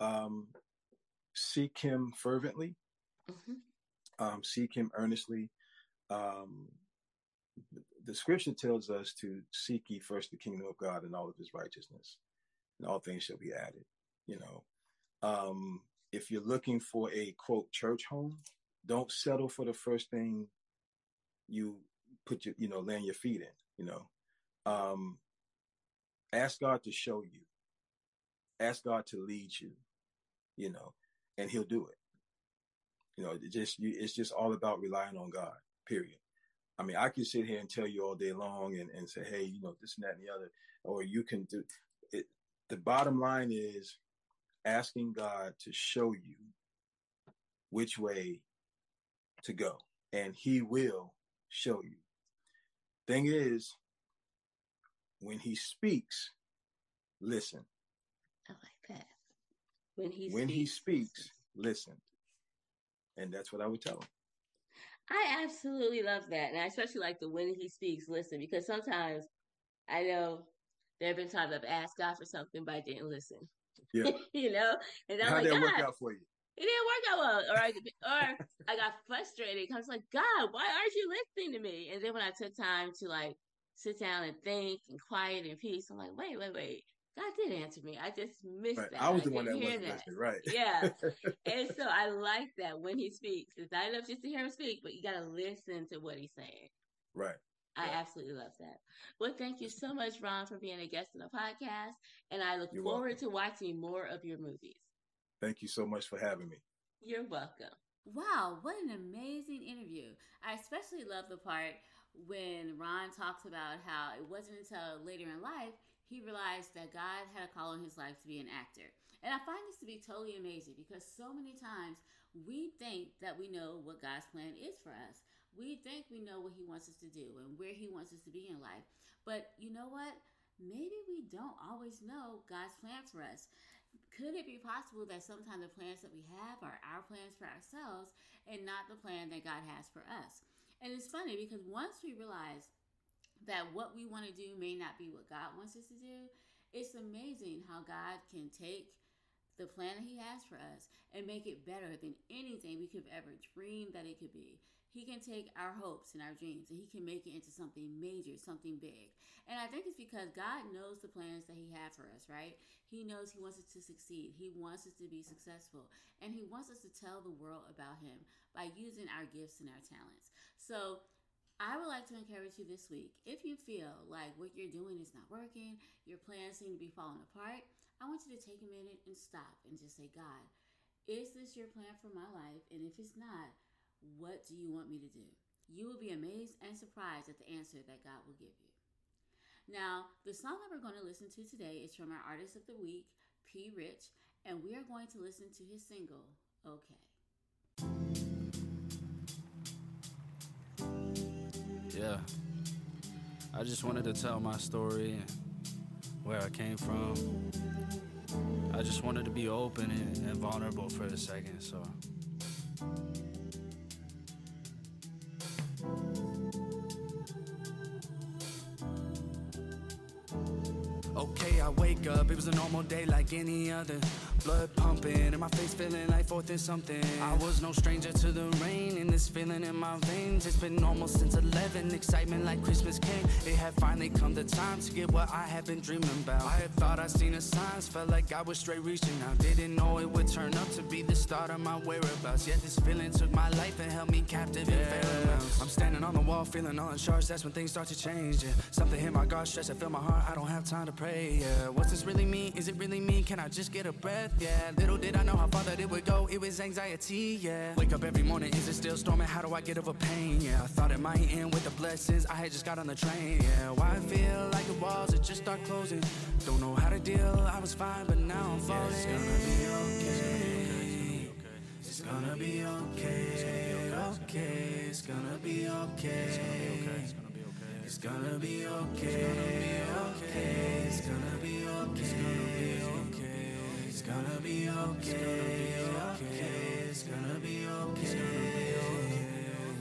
um, 0.00 0.48
seek 1.34 1.78
Him 1.78 2.12
fervently, 2.16 2.74
mm-hmm. 3.30 4.24
um, 4.24 4.42
seek 4.44 4.74
Him 4.74 4.90
earnestly. 4.94 5.50
Um, 6.10 6.68
the 8.06 8.14
scripture 8.14 8.52
tells 8.52 8.88
us 8.90 9.12
to 9.20 9.40
seek 9.52 9.84
ye 9.88 9.98
first 9.98 10.30
the 10.30 10.36
kingdom 10.36 10.66
of 10.68 10.76
God 10.78 11.02
and 11.02 11.14
all 11.14 11.28
of 11.28 11.36
his 11.36 11.50
righteousness, 11.52 12.16
and 12.78 12.88
all 12.88 13.00
things 13.00 13.24
shall 13.24 13.36
be 13.36 13.52
added. 13.52 13.84
You 14.26 14.38
know, 14.38 14.64
um, 15.22 15.80
if 16.12 16.30
you're 16.30 16.42
looking 16.42 16.80
for 16.80 17.10
a 17.12 17.34
quote 17.38 17.70
church 17.72 18.06
home, 18.06 18.38
don't 18.86 19.10
settle 19.10 19.48
for 19.48 19.64
the 19.64 19.72
first 19.72 20.10
thing 20.10 20.46
you 21.48 21.76
put 22.24 22.44
your, 22.44 22.54
you 22.58 22.68
know, 22.68 22.80
land 22.80 23.04
your 23.04 23.14
feet 23.14 23.42
in, 23.42 23.48
you 23.78 23.84
know. 23.84 24.06
Um, 24.64 25.18
ask 26.32 26.60
God 26.60 26.82
to 26.84 26.92
show 26.92 27.22
you. 27.22 27.40
Ask 28.60 28.84
God 28.84 29.06
to 29.08 29.18
lead 29.22 29.50
you, 29.60 29.72
you 30.56 30.70
know, 30.70 30.94
and 31.36 31.50
he'll 31.50 31.64
do 31.64 31.86
it. 31.86 31.98
You 33.16 33.24
know, 33.24 33.32
it 33.32 33.52
just 33.52 33.78
you, 33.78 33.94
it's 33.98 34.14
just 34.14 34.32
all 34.32 34.52
about 34.52 34.80
relying 34.80 35.16
on 35.16 35.30
God, 35.30 35.54
period. 35.86 36.18
I 36.78 36.82
mean, 36.82 36.96
I 36.96 37.08
can 37.08 37.24
sit 37.24 37.46
here 37.46 37.58
and 37.58 37.68
tell 37.70 37.86
you 37.86 38.04
all 38.04 38.14
day 38.14 38.32
long 38.32 38.74
and, 38.74 38.90
and 38.90 39.08
say, 39.08 39.22
hey, 39.28 39.44
you 39.44 39.62
know, 39.62 39.74
this 39.80 39.96
and 39.96 40.04
that 40.04 40.16
and 40.16 40.22
the 40.22 40.32
other, 40.32 40.50
or 40.84 41.02
you 41.02 41.22
can 41.22 41.44
do 41.44 41.62
it. 42.12 42.26
The 42.68 42.76
bottom 42.76 43.18
line 43.18 43.50
is 43.50 43.96
asking 44.64 45.14
God 45.14 45.54
to 45.60 45.72
show 45.72 46.12
you 46.12 46.36
which 47.70 47.98
way 47.98 48.40
to 49.44 49.52
go, 49.52 49.78
and 50.12 50.34
He 50.34 50.60
will 50.60 51.14
show 51.48 51.82
you. 51.82 51.96
Thing 53.06 53.26
is, 53.26 53.76
when 55.20 55.38
He 55.38 55.54
speaks, 55.54 56.32
listen. 57.20 57.64
I 58.48 58.52
like 58.52 58.98
that. 58.98 59.06
When 59.94 60.10
He 60.10 60.28
when 60.28 60.48
speaks, 60.48 60.58
He 60.58 60.66
speaks, 60.66 61.30
listen. 61.56 61.94
And 63.16 63.32
that's 63.32 63.52
what 63.52 63.62
I 63.62 63.66
would 63.66 63.80
tell 63.80 63.96
him. 63.96 64.08
I 65.10 65.42
absolutely 65.44 66.02
love 66.02 66.24
that. 66.30 66.52
And 66.52 66.60
I 66.60 66.66
especially 66.66 67.00
like 67.00 67.20
the 67.20 67.30
when 67.30 67.54
he 67.54 67.68
speaks, 67.68 68.08
listen, 68.08 68.38
because 68.38 68.66
sometimes 68.66 69.24
I 69.88 70.02
know 70.02 70.40
there 71.00 71.08
have 71.08 71.16
been 71.16 71.28
times 71.28 71.52
I've 71.54 71.64
asked 71.64 71.98
God 71.98 72.16
for 72.18 72.24
something, 72.24 72.64
but 72.64 72.74
I 72.74 72.80
didn't 72.80 73.08
listen. 73.08 73.38
Yeah. 73.92 74.10
you 74.32 74.52
know? 74.52 74.74
And 75.08 75.20
I'm 75.20 75.28
How 75.28 75.34
like, 75.34 75.44
did 75.44 75.52
it 75.52 75.60
work 75.60 75.78
out 75.80 75.94
for 75.98 76.12
you? 76.12 76.18
It 76.56 76.62
didn't 76.62 76.86
work 76.86 77.12
out 77.12 77.18
well. 77.18 77.54
Or 77.54 77.60
I, 77.60 77.68
or 77.68 78.46
I 78.66 78.76
got 78.76 78.94
frustrated. 79.06 79.68
I 79.72 79.76
was 79.76 79.88
like, 79.88 80.02
God, 80.12 80.48
why 80.50 80.64
aren't 80.64 80.94
you 80.94 81.08
listening 81.36 81.52
to 81.52 81.62
me? 81.62 81.90
And 81.92 82.02
then 82.02 82.14
when 82.14 82.22
I 82.22 82.30
took 82.30 82.56
time 82.56 82.92
to 83.00 83.08
like 83.08 83.36
sit 83.74 84.00
down 84.00 84.24
and 84.24 84.34
think 84.42 84.80
and 84.88 84.98
quiet 85.06 85.46
and 85.46 85.58
peace, 85.58 85.90
I'm 85.90 85.98
like, 85.98 86.16
wait, 86.16 86.38
wait, 86.38 86.54
wait. 86.54 86.84
God 87.16 87.32
did 87.36 87.62
answer 87.62 87.80
me. 87.82 87.98
I 88.02 88.10
just 88.10 88.44
missed 88.44 88.78
right. 88.78 88.90
that. 88.90 89.02
I 89.02 89.08
was 89.08 89.22
the 89.22 89.30
one 89.30 89.46
that 89.46 89.56
wasn't 89.56 89.82
that. 89.82 89.94
listening, 89.94 90.16
right? 90.16 90.40
Yeah. 90.52 90.82
and 91.46 91.70
so 91.76 91.86
I 91.88 92.10
like 92.10 92.50
that 92.58 92.78
when 92.78 92.98
he 92.98 93.10
speaks. 93.10 93.54
It's 93.56 93.72
not 93.72 93.88
enough 93.88 94.06
just 94.06 94.22
to 94.22 94.28
hear 94.28 94.40
him 94.40 94.50
speak, 94.50 94.80
but 94.82 94.94
you 94.94 95.02
got 95.02 95.14
to 95.14 95.22
listen 95.22 95.86
to 95.92 95.98
what 95.98 96.16
he's 96.16 96.34
saying. 96.36 96.68
Right. 97.14 97.36
I 97.76 97.88
absolutely 97.92 98.34
love 98.34 98.52
that. 98.60 98.80
Well, 99.20 99.34
thank 99.36 99.60
you 99.60 99.68
so 99.68 99.92
much, 99.92 100.20
Ron, 100.22 100.46
for 100.46 100.56
being 100.56 100.80
a 100.80 100.86
guest 100.86 101.10
on 101.14 101.20
the 101.20 101.36
podcast. 101.36 101.96
And 102.30 102.42
I 102.42 102.56
look 102.56 102.70
You're 102.72 102.82
forward 102.82 103.08
welcome. 103.08 103.28
to 103.28 103.30
watching 103.30 103.80
more 103.80 104.06
of 104.06 104.24
your 104.24 104.38
movies. 104.38 104.80
Thank 105.40 105.60
you 105.60 105.68
so 105.68 105.86
much 105.86 106.08
for 106.08 106.18
having 106.18 106.48
me. 106.48 106.56
You're 107.02 107.28
welcome. 107.28 107.72
Wow, 108.06 108.58
what 108.62 108.76
an 108.82 108.90
amazing 108.90 109.62
interview. 109.62 110.12
I 110.42 110.54
especially 110.54 111.04
love 111.08 111.26
the 111.28 111.36
part 111.36 111.74
when 112.26 112.78
Ron 112.78 113.10
talks 113.10 113.44
about 113.44 113.84
how 113.84 114.16
it 114.16 114.24
wasn't 114.28 114.58
until 114.60 115.04
later 115.04 115.28
in 115.28 115.42
life 115.42 115.76
he 116.06 116.22
realized 116.22 116.74
that 116.74 116.94
God 116.94 117.26
had 117.34 117.50
a 117.50 117.54
call 117.54 117.74
in 117.74 117.82
his 117.82 117.98
life 117.98 118.18
to 118.22 118.30
be 118.30 118.38
an 118.38 118.50
actor. 118.50 118.94
And 119.26 119.34
I 119.34 119.42
find 119.42 119.58
this 119.66 119.82
to 119.82 119.88
be 119.90 119.98
totally 119.98 120.38
amazing 120.38 120.78
because 120.78 121.02
so 121.02 121.34
many 121.34 121.58
times 121.58 121.98
we 122.46 122.70
think 122.78 123.16
that 123.18 123.34
we 123.34 123.50
know 123.50 123.82
what 123.82 124.04
God's 124.04 124.28
plan 124.30 124.54
is 124.54 124.78
for 124.84 124.94
us. 124.94 125.24
We 125.56 125.80
think 125.82 126.06
we 126.12 126.20
know 126.20 126.38
what 126.38 126.54
he 126.54 126.68
wants 126.68 126.86
us 126.86 127.00
to 127.00 127.10
do 127.10 127.40
and 127.42 127.56
where 127.56 127.72
he 127.72 127.88
wants 127.88 128.12
us 128.12 128.20
to 128.28 128.30
be 128.30 128.52
in 128.52 128.60
life. 128.60 128.84
But 129.24 129.56
you 129.56 129.72
know 129.72 129.88
what? 129.88 130.14
Maybe 130.60 130.96
we 131.08 131.26
don't 131.32 131.56
always 131.58 132.04
know 132.04 132.44
God's 132.46 132.76
plan 132.78 133.02
for 133.08 133.24
us. 133.24 133.48
Could 134.12 134.36
it 134.36 134.48
be 134.48 134.60
possible 134.60 135.04
that 135.08 135.24
sometimes 135.24 135.64
the 135.64 135.72
plans 135.72 136.00
that 136.04 136.12
we 136.12 136.24
have 136.32 136.60
are 136.60 136.80
our 136.84 137.04
plans 137.04 137.36
for 137.36 137.48
ourselves 137.48 138.12
and 138.48 138.64
not 138.64 138.88
the 138.88 139.00
plan 139.00 139.32
that 139.32 139.44
God 139.44 139.64
has 139.68 139.88
for 139.92 140.04
us? 140.08 140.44
And 140.80 140.92
it's 140.92 141.08
funny 141.08 141.36
because 141.36 141.64
once 141.64 142.04
we 142.04 142.16
realize 142.16 142.68
that 143.46 143.72
what 143.72 143.94
we 143.94 144.06
want 144.06 144.26
to 144.26 144.32
do 144.32 144.58
may 144.58 144.74
not 144.74 144.98
be 144.98 145.08
what 145.08 145.30
God 145.30 145.54
wants 145.56 145.76
us 145.76 145.86
to 145.86 145.98
do, 145.98 146.30
it's 146.72 146.94
amazing 146.94 147.62
how 147.68 147.80
God 147.86 148.20
can 148.30 148.50
take 148.50 148.92
the 149.58 149.66
plan 149.66 149.96
that 149.96 150.08
He 150.08 150.20
has 150.20 150.44
for 150.44 150.56
us 150.60 150.92
and 151.16 151.24
make 151.24 151.46
it 151.46 151.64
better 151.64 151.96
than 151.96 152.14
anything 152.28 152.76
we 152.76 152.90
could 152.90 153.08
ever 153.08 153.32
dream 153.56 153.88
that 153.94 154.04
it 154.04 154.20
could 154.20 154.32
be. 154.32 154.60
He 154.92 155.04
can 155.04 155.20
take 155.20 155.52
our 155.60 155.76
hopes 155.76 156.16
and 156.16 156.24
our 156.24 156.32
dreams 156.36 156.72
and 156.72 156.80
He 156.80 156.88
can 156.88 157.04
make 157.04 157.28
it 157.28 157.36
into 157.36 157.52
something 157.52 157.88
major, 158.00 158.36
something 158.40 158.80
big. 158.80 159.12
And 159.44 159.60
I 159.60 159.68
think 159.68 159.84
it's 159.84 160.00
because 160.00 160.32
God 160.32 160.72
knows 160.72 161.00
the 161.00 161.12
plans 161.12 161.44
that 161.46 161.60
He 161.60 161.68
had 161.68 161.92
for 161.92 162.08
us, 162.16 162.28
right? 162.32 162.56
He 162.88 163.04
knows 163.04 163.32
He 163.32 163.40
wants 163.40 163.60
us 163.60 163.68
to 163.76 163.80
succeed, 163.80 164.36
He 164.36 164.52
wants 164.56 164.88
us 164.88 164.96
to 165.00 165.08
be 165.08 165.20
successful, 165.20 165.88
and 166.24 166.32
He 166.32 166.48
wants 166.48 166.72
us 166.72 166.80
to 166.84 166.92
tell 166.92 167.20
the 167.20 167.36
world 167.36 167.68
about 167.68 168.00
Him 168.00 168.24
by 168.56 168.72
using 168.72 169.08
our 169.12 169.28
gifts 169.28 169.60
and 169.60 169.68
our 169.68 169.84
talents. 169.84 170.32
So, 170.56 171.04
I 171.56 171.80
would 171.80 171.88
like 171.88 172.04
to 172.12 172.20
encourage 172.20 172.60
you 172.60 172.68
this 172.68 172.92
week 172.92 173.16
if 173.24 173.40
you 173.40 173.56
feel 173.56 173.88
like 174.12 174.36
what 174.36 174.52
you're 174.52 174.68
doing 174.68 175.00
is 175.00 175.16
not 175.16 175.24
working, 175.32 175.80
your 176.04 176.20
plans 176.20 176.60
seem 176.60 176.68
to 176.76 176.80
be 176.80 176.92
falling 176.92 177.24
apart, 177.32 177.64
I 177.96 178.04
want 178.04 178.28
you 178.28 178.36
to 178.36 178.44
take 178.44 178.60
a 178.60 178.68
minute 178.68 179.00
and 179.08 179.16
stop 179.16 179.56
and 179.64 179.80
just 179.80 179.96
say, 179.96 180.12
God, 180.12 180.44
is 181.08 181.32
this 181.32 181.56
your 181.56 181.72
plan 181.72 181.96
for 182.04 182.12
my 182.12 182.28
life? 182.28 182.60
And 182.68 182.84
if 182.84 183.00
it's 183.00 183.16
not, 183.16 183.56
what 184.20 184.44
do 184.44 184.52
you 184.52 184.68
want 184.68 184.92
me 184.92 185.00
to 185.00 185.08
do? 185.08 185.24
You 185.64 185.88
will 185.88 185.96
be 185.96 186.12
amazed 186.12 186.60
and 186.60 186.76
surprised 186.76 187.32
at 187.32 187.40
the 187.40 187.48
answer 187.48 187.80
that 187.88 188.04
God 188.04 188.20
will 188.28 188.36
give 188.36 188.52
you. 188.60 188.72
Now, 189.64 190.12
the 190.28 190.36
song 190.36 190.60
that 190.60 190.70
we're 190.70 190.84
going 190.84 191.00
to 191.00 191.08
listen 191.08 191.32
to 191.40 191.42
today 191.42 191.80
is 191.82 191.96
from 191.96 192.12
our 192.12 192.22
artist 192.22 192.54
of 192.54 192.68
the 192.68 192.76
week, 192.76 193.08
P. 193.48 193.72
Rich, 193.72 194.12
and 194.44 194.60
we 194.60 194.76
are 194.76 194.84
going 194.86 195.08
to 195.16 195.24
listen 195.24 195.48
to 195.56 195.64
his 195.64 195.82
single, 195.82 196.28
Okay. 196.66 197.05
Yeah. 201.96 202.18
I 203.54 203.62
just 203.62 203.82
wanted 203.82 204.04
to 204.04 204.12
tell 204.12 204.38
my 204.38 204.58
story 204.58 205.12
and 205.12 205.24
where 206.24 206.40
I 206.42 206.50
came 206.50 206.76
from. 206.76 207.14
I 208.74 208.82
just 208.82 209.02
wanted 209.02 209.24
to 209.24 209.30
be 209.30 209.48
open 209.48 209.90
and, 209.90 210.16
and 210.28 210.36
vulnerable 210.36 210.90
for 210.90 211.04
a 211.04 211.16
second, 211.16 211.60
so. 211.60 211.82
Wake 222.06 222.18
up, 222.18 222.30
it 222.30 222.36
was 222.36 222.48
a 222.48 222.52
normal 222.52 222.82
day 222.82 223.04
like 223.06 223.32
any 223.32 223.70
other 223.70 223.98
blood 224.44 224.68
pumping 224.76 225.28
and 225.34 225.38
my 225.38 225.48
face 225.48 225.74
feeling 225.74 226.06
like 226.08 226.26
fourth 226.26 226.50
and 226.50 226.60
something. 226.60 227.02
I 227.20 227.34
was 227.34 227.60
no 227.62 227.72
stranger 227.72 228.12
to 228.12 228.32
the 228.32 228.44
rain 228.64 228.96
and 228.98 229.10
this 229.10 229.28
feeling 229.28 229.64
in 229.64 229.76
my 229.76 229.96
veins. 230.02 230.46
It's 230.46 230.56
been 230.56 230.82
almost 230.84 231.18
since 231.18 231.34
11, 231.34 231.92
excitement 231.92 232.44
like 232.44 232.62
Christmas 232.62 232.98
came. 232.98 233.24
It 233.46 233.56
had 233.56 233.74
finally 233.74 234.08
come 234.08 234.34
the 234.34 234.44
time 234.44 234.80
to 234.80 234.92
get 234.92 235.10
what 235.10 235.28
I 235.32 235.42
had 235.42 235.64
been 235.64 235.80
dreaming 235.80 236.10
about. 236.24 236.42
I 236.42 236.56
had 236.56 236.70
thought 236.74 236.98
I'd 236.98 237.10
seen 237.10 237.32
the 237.32 237.40
signs, 237.40 237.88
felt 237.88 238.08
like 238.08 238.32
I 238.32 238.42
was 238.42 238.58
straight 238.58 238.82
reaching 238.82 239.18
out. 239.28 239.38
Didn't 239.38 239.74
know 239.74 239.98
it 239.98 240.10
would 240.10 240.28
turn 240.28 240.54
up 240.54 240.70
to 240.72 240.82
be 240.82 241.02
the 241.02 241.16
start 241.16 241.50
of 241.50 241.60
my 241.60 241.76
whereabouts. 241.78 242.46
Yet 242.46 242.62
this 242.62 242.78
feeling 242.80 243.10
took 243.10 243.32
my 243.32 243.48
life 243.50 243.80
and 243.80 243.90
held 243.90 244.10
me 244.10 244.22
captive 244.28 244.68
in 244.68 244.84
fairy 244.86 245.06
I'm 245.60 245.68
feeling 246.46 246.78
all 246.78 246.90
in 246.90 246.98
charge, 246.98 247.26
that's 247.26 247.44
when 247.44 247.52
things 247.52 247.70
start 247.70 247.88
to 247.88 247.98
change. 247.98 248.44
Yeah. 248.44 248.50
Something 248.70 249.00
hit 249.00 249.12
my 249.12 249.26
guard, 249.26 249.48
stress, 249.48 249.70
I 249.70 249.74
feel 249.74 249.90
my 249.90 249.98
heart, 249.98 250.24
I 250.30 250.34
don't 250.34 250.46
have 250.48 250.64
time 250.64 250.86
to 250.86 250.92
pray. 250.92 251.38
Yeah. 251.40 251.68
What's 251.68 251.90
this 251.90 252.04
really 252.04 252.24
mean? 252.24 252.52
Is 252.56 252.68
it 252.68 252.76
really 252.76 253.00
me? 253.00 253.22
Can 253.22 253.38
I 253.38 253.48
just 253.48 253.72
get 253.72 253.86
a 253.86 253.92
breath? 253.92 254.32
Yeah. 254.38 254.48
Little 254.76 254.96
did 254.96 255.16
I 255.16 255.22
know 255.22 255.36
how 255.36 255.46
far 255.48 255.62
that 255.64 255.80
it 255.80 255.88
would 255.90 256.04
go, 256.04 256.28
it 256.30 256.40
was 256.40 256.60
anxiety. 256.60 257.38
Yeah. 257.40 257.74
Wake 257.76 257.92
up 257.92 258.04
every 258.04 258.22
morning, 258.22 258.52
is 258.54 258.68
it 258.68 258.74
still 258.74 258.96
storming? 258.96 259.26
How 259.26 259.42
do 259.42 259.54
I 259.54 259.60
get 259.60 259.78
over 259.78 259.92
pain? 259.92 260.40
Yeah. 260.40 260.62
I 260.62 260.66
thought 260.66 260.90
it 260.90 261.00
might 261.00 261.32
end 261.32 261.52
with 261.52 261.64
the 261.64 261.70
blessings, 261.70 262.26
I 262.26 262.34
had 262.34 262.52
just 262.52 262.64
got 262.64 262.78
on 262.78 262.86
the 262.86 262.94
train. 262.94 263.42
Yeah. 263.42 263.70
Why 263.70 263.90
I 263.90 264.00
feel 264.00 264.48
like 264.52 264.66
the 264.66 264.74
walls 264.74 265.12
had 265.12 265.22
just 265.22 265.42
start 265.42 265.62
closing. 265.64 266.02
Don't 266.44 266.60
know 266.60 266.74
how 266.74 266.90
to 266.90 266.98
deal, 266.98 267.50
I 267.52 267.58
was 267.58 267.74
fine, 267.74 268.06
but 268.06 268.18
now 268.18 268.52
I'm 268.52 268.60
falling. 268.60 268.92
Yeah, 268.92 268.96
it's 268.96 269.06
gonna 269.06 269.46
be 269.46 270.04
okay. 270.04 271.30
It's 271.80 272.00
gonna 272.00 272.36
be 272.36 272.64
okay 272.64 272.76
okay. 272.96 273.28
It's 273.32 273.42
gonna 273.42 273.56
be 273.56 273.60
okay. 273.62 273.75
It's 274.18 275.02
gonna 275.02 275.36
be 275.42 275.68
okay. 275.68 276.08
It's 276.26 276.38
gonna 276.38 276.58
be 277.38 277.44
okay. 277.44 277.82
It's 277.84 277.98
gonna 277.98 278.38
be 278.38 278.66
okay. 278.66 279.26
It's 279.76 279.88
gonna 279.88 279.98
be 279.98 280.08
okay. 280.08 280.86
It's 280.86 281.00
gonna 281.02 281.36
be 281.42 281.68
okay. 281.68 282.16
It's 283.86 284.02
gonna 284.02 284.40
be 284.40 284.68
okay. 284.70 285.18
It's 285.68 285.82
gonna 285.82 286.00
be 286.00 286.08
okay. 286.08 286.38
It's 286.88 287.02
gonna 287.02 287.38
be 287.40 287.66
okay. 287.66 288.16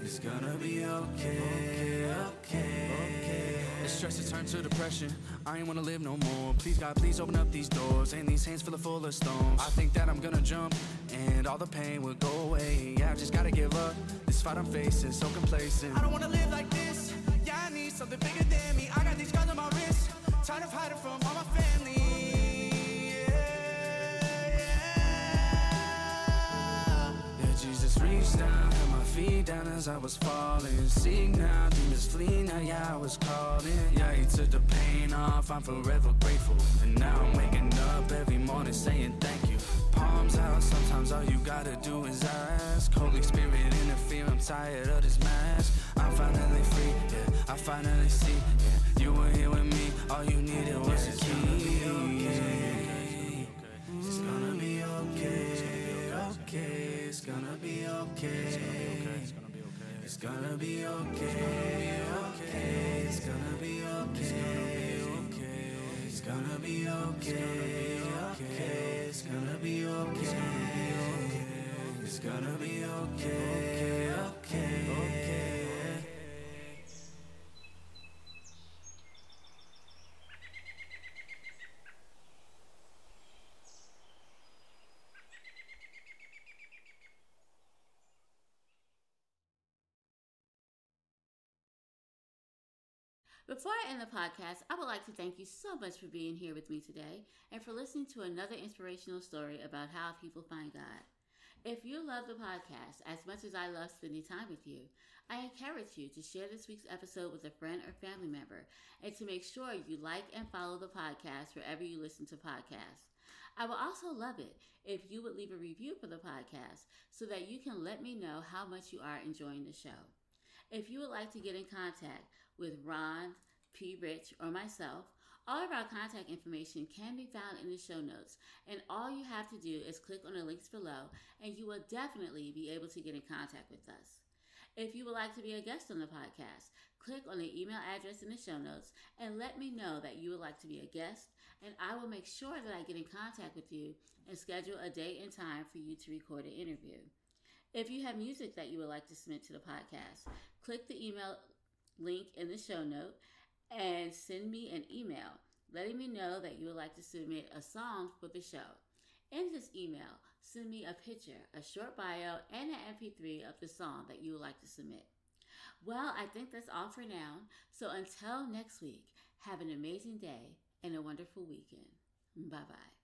It's 0.01 0.19
gonna 0.19 0.57
be 0.57 0.85
okay. 0.85 1.39
It's 1.41 1.79
gonna 1.79 1.87
be 1.87 2.05
okay. 2.15 3.61
The 3.83 3.89
stress 3.89 4.17
has 4.17 4.31
turned 4.31 4.47
to 4.49 4.61
depression. 4.61 5.15
I 5.47 5.59
ain't 5.59 5.67
wanna 5.67 5.81
live 5.81 6.01
no 6.01 6.17
more. 6.17 6.55
Please, 6.57 6.79
God, 6.79 6.95
please 6.95 7.19
open 7.19 7.35
up 7.35 7.51
these 7.51 7.69
doors. 7.69 8.13
And 8.13 8.27
these 8.27 8.43
hands 8.43 8.63
full 8.63 8.73
of 8.73 8.81
full 8.81 9.05
of 9.05 9.13
stones. 9.13 9.61
I 9.61 9.69
think 9.69 9.93
that 9.93 10.09
I'm 10.09 10.19
gonna 10.19 10.41
jump, 10.41 10.73
and 11.13 11.45
all 11.45 11.59
the 11.59 11.67
pain 11.67 12.01
will 12.01 12.15
go 12.15 12.31
away. 12.45 12.95
Yeah, 12.97 13.11
I 13.11 13.15
just 13.15 13.31
gotta 13.31 13.51
give 13.51 13.71
up. 13.75 13.93
This 14.25 14.41
fight 14.41 14.57
I'm 14.57 14.65
facing, 14.65 15.11
so 15.11 15.27
complacent. 15.29 15.95
I 15.95 16.01
don't 16.01 16.11
wanna 16.11 16.29
live 16.29 16.49
like 16.51 16.67
this. 16.71 17.13
Yeah, 17.45 17.59
I 17.63 17.69
need 17.69 17.91
something 17.91 18.17
bigger 18.19 18.43
than 18.45 18.75
me. 18.75 18.89
I 18.95 19.03
got 19.03 19.17
these 19.17 19.29
scars 19.29 19.47
on 19.49 19.57
my 19.57 19.69
down 29.45 29.67
as 29.77 29.87
I 29.87 29.97
was 29.97 30.17
falling. 30.17 30.87
Seeing 30.87 31.33
now, 31.33 31.69
demons 31.69 32.07
flee 32.07 32.43
now, 32.43 32.59
yeah, 32.59 32.93
I 32.93 32.97
was 32.97 33.17
calling. 33.17 33.79
Yeah, 33.95 34.11
he 34.13 34.25
took 34.25 34.49
the 34.49 34.59
pain 34.59 35.13
off, 35.13 35.51
I'm 35.51 35.61
forever 35.61 36.13
grateful. 36.19 36.55
And 36.81 36.97
now 36.99 37.15
I'm 37.21 37.33
waking 37.37 37.71
up 37.95 38.11
every 38.11 38.39
morning 38.39 38.73
saying 38.73 39.15
thank 39.19 39.51
you. 39.51 39.57
Palms 39.91 40.37
out, 40.37 40.63
sometimes 40.63 41.11
all 41.11 41.23
you 41.23 41.37
gotta 41.39 41.77
do 41.83 42.05
is 42.05 42.23
ask. 42.23 42.93
Holy 42.93 43.21
Spirit, 43.21 43.53
interfere, 43.83 44.25
I'm 44.27 44.39
tired 44.39 44.87
of 44.87 45.03
this 45.03 45.19
mask. 45.19 45.73
I'm 45.97 46.11
finally 46.13 46.63
free, 46.63 46.93
yeah, 47.11 47.53
I 47.53 47.55
finally 47.55 48.09
see, 48.09 48.33
yeah. 48.33 49.03
You 49.03 49.13
were 49.13 49.29
here 49.29 49.49
with 49.51 49.65
me, 49.65 49.91
all 50.09 50.23
you 50.23 50.41
needed 50.41 50.79
was 50.79 51.07
a 51.07 51.11
key. 51.23 51.85
It's 53.99 54.17
gonna 54.17 54.55
be 54.55 54.83
okay, 54.83 56.13
okay, 56.31 57.05
it's 57.07 57.21
gonna 57.21 57.57
be 57.61 57.85
okay. 57.87 58.74
It's 60.15 60.23
gonna 60.23 60.55
be 60.55 60.85
okay, 60.85 61.99
okay. 62.23 63.03
It's 63.05 63.19
gonna 63.19 63.57
be 63.59 63.83
okay, 63.83 65.01
okay. 65.03 66.05
It's 66.07 66.21
gonna 66.21 66.57
be 66.63 66.87
okay, 66.87 67.99
okay. 68.31 69.07
It's 69.09 69.23
gonna 69.23 69.57
be 69.61 69.85
okay, 69.85 70.23
okay. 70.23 71.45
It's 72.01 72.19
gonna 72.19 72.55
be 72.57 72.85
okay, 72.85 74.13
okay, 74.13 74.87
okay. 74.89 75.54
Before 93.47 93.71
I 93.71 93.91
end 93.91 94.01
the 94.01 94.07
podcast, 94.07 94.63
I 94.71 94.75
would 94.75 94.87
like 94.87 95.05
to 95.05 95.11
thank 95.11 95.37
you 95.37 95.45
so 95.45 95.75
much 95.75 95.99
for 95.99 96.07
being 96.07 96.35
here 96.35 96.55
with 96.55 96.67
me 96.67 96.79
today 96.81 97.25
and 97.51 97.61
for 97.61 97.73
listening 97.73 98.07
to 98.07 98.21
another 98.21 98.55
inspirational 98.55 99.21
story 99.21 99.61
about 99.63 99.89
how 99.93 100.13
people 100.19 100.41
find 100.41 100.73
God. 100.73 101.05
If 101.63 101.85
you 101.85 102.01
love 102.05 102.25
the 102.27 102.33
podcast 102.33 103.05
as 103.05 103.23
much 103.27 103.43
as 103.43 103.53
I 103.53 103.67
love 103.67 103.91
spending 103.91 104.23
time 104.23 104.49
with 104.49 104.65
you, 104.65 104.89
I 105.29 105.45
encourage 105.45 105.93
you 105.95 106.09
to 106.09 106.23
share 106.23 106.47
this 106.49 106.67
week's 106.67 106.87
episode 106.89 107.31
with 107.31 107.45
a 107.45 107.51
friend 107.51 107.83
or 107.85 107.93
family 107.93 108.27
member 108.27 108.65
and 109.03 109.15
to 109.15 109.25
make 109.25 109.43
sure 109.43 109.73
you 109.73 109.97
like 110.01 110.25
and 110.35 110.49
follow 110.49 110.79
the 110.79 110.87
podcast 110.87 111.53
wherever 111.53 111.83
you 111.83 112.01
listen 112.01 112.25
to 112.27 112.37
podcasts. 112.37 113.13
I 113.59 113.67
would 113.67 113.77
also 113.77 114.07
love 114.11 114.39
it 114.39 114.57
if 114.83 115.01
you 115.09 115.21
would 115.21 115.35
leave 115.35 115.51
a 115.51 115.55
review 115.55 115.93
for 116.01 116.07
the 116.07 116.17
podcast 116.17 116.89
so 117.11 117.25
that 117.27 117.47
you 117.47 117.59
can 117.59 117.83
let 117.83 118.01
me 118.01 118.15
know 118.15 118.41
how 118.41 118.65
much 118.65 118.91
you 118.91 119.01
are 119.01 119.19
enjoying 119.23 119.65
the 119.65 119.73
show. 119.73 120.01
If 120.71 120.89
you 120.89 120.99
would 120.99 121.09
like 121.11 121.31
to 121.33 121.39
get 121.39 121.55
in 121.55 121.65
contact, 121.65 122.25
with 122.59 122.73
Ron, 122.83 123.33
P. 123.73 123.97
Rich, 124.01 124.33
or 124.41 124.51
myself, 124.51 125.05
all 125.47 125.63
of 125.63 125.71
our 125.71 125.85
contact 125.85 126.29
information 126.29 126.87
can 126.87 127.15
be 127.15 127.27
found 127.27 127.59
in 127.61 127.69
the 127.69 127.77
show 127.77 128.01
notes, 128.01 128.37
and 128.67 128.81
all 128.89 129.11
you 129.11 129.23
have 129.23 129.47
to 129.49 129.57
do 129.57 129.81
is 129.87 129.99
click 129.99 130.21
on 130.25 130.33
the 130.33 130.43
links 130.43 130.67
below, 130.67 131.11
and 131.43 131.55
you 131.55 131.67
will 131.67 131.83
definitely 131.89 132.51
be 132.53 132.71
able 132.71 132.87
to 132.87 133.01
get 133.01 133.13
in 133.13 133.21
contact 133.21 133.69
with 133.69 133.87
us. 133.89 134.21
If 134.75 134.95
you 134.95 135.05
would 135.05 135.13
like 135.13 135.35
to 135.35 135.41
be 135.41 135.53
a 135.53 135.61
guest 135.61 135.91
on 135.91 135.99
the 135.99 136.07
podcast, 136.07 136.73
click 136.99 137.23
on 137.29 137.37
the 137.37 137.61
email 137.61 137.77
address 137.95 138.23
in 138.23 138.29
the 138.29 138.37
show 138.37 138.57
notes 138.57 138.91
and 139.19 139.37
let 139.37 139.59
me 139.59 139.69
know 139.69 139.99
that 140.01 140.17
you 140.17 140.31
would 140.31 140.39
like 140.39 140.59
to 140.61 140.67
be 140.67 140.79
a 140.79 140.97
guest, 140.97 141.29
and 141.63 141.75
I 141.79 141.95
will 141.95 142.09
make 142.09 142.25
sure 142.25 142.55
that 142.55 142.75
I 142.75 142.83
get 142.83 142.97
in 142.97 143.05
contact 143.05 143.55
with 143.55 143.71
you 143.71 143.93
and 144.27 144.37
schedule 144.37 144.77
a 144.83 144.89
date 144.89 145.19
and 145.21 145.31
time 145.31 145.65
for 145.71 145.77
you 145.77 145.95
to 145.95 146.11
record 146.11 146.45
an 146.45 146.51
interview. 146.51 146.97
If 147.73 147.89
you 147.89 148.03
have 148.05 148.17
music 148.17 148.55
that 148.55 148.69
you 148.69 148.79
would 148.79 148.89
like 148.89 149.07
to 149.09 149.15
submit 149.15 149.45
to 149.47 149.53
the 149.53 149.59
podcast, 149.59 150.25
click 150.63 150.87
the 150.87 151.07
email 151.07 151.37
link 151.99 152.27
in 152.35 152.49
the 152.49 152.57
show 152.57 152.83
note 152.83 153.15
and 153.71 154.13
send 154.13 154.49
me 154.49 154.71
an 154.73 154.83
email 154.93 155.39
letting 155.75 155.97
me 155.97 156.07
know 156.07 156.39
that 156.39 156.57
you 156.57 156.67
would 156.67 156.75
like 156.75 156.95
to 156.95 157.03
submit 157.03 157.49
a 157.55 157.61
song 157.61 158.09
for 158.19 158.27
the 158.27 158.41
show. 158.41 158.79
In 159.31 159.51
this 159.51 159.69
email, 159.75 160.19
send 160.41 160.69
me 160.69 160.85
a 160.85 160.93
picture, 161.05 161.41
a 161.53 161.61
short 161.61 161.97
bio, 161.97 162.37
and 162.53 162.69
an 162.69 162.77
MP3 162.95 163.47
of 163.47 163.55
the 163.59 163.67
song 163.67 164.05
that 164.07 164.21
you 164.21 164.31
would 164.31 164.41
like 164.41 164.59
to 164.61 164.67
submit. 164.67 165.05
Well, 165.85 166.13
I 166.17 166.25
think 166.27 166.51
that's 166.51 166.69
all 166.73 166.89
for 166.89 167.01
now. 167.01 167.41
So 167.71 167.89
until 167.89 168.47
next 168.47 168.81
week, 168.81 169.05
have 169.39 169.61
an 169.61 169.71
amazing 169.71 170.17
day 170.17 170.55
and 170.83 170.95
a 170.95 171.01
wonderful 171.01 171.43
weekend. 171.43 171.85
Bye 172.35 172.57
bye. 172.69 172.94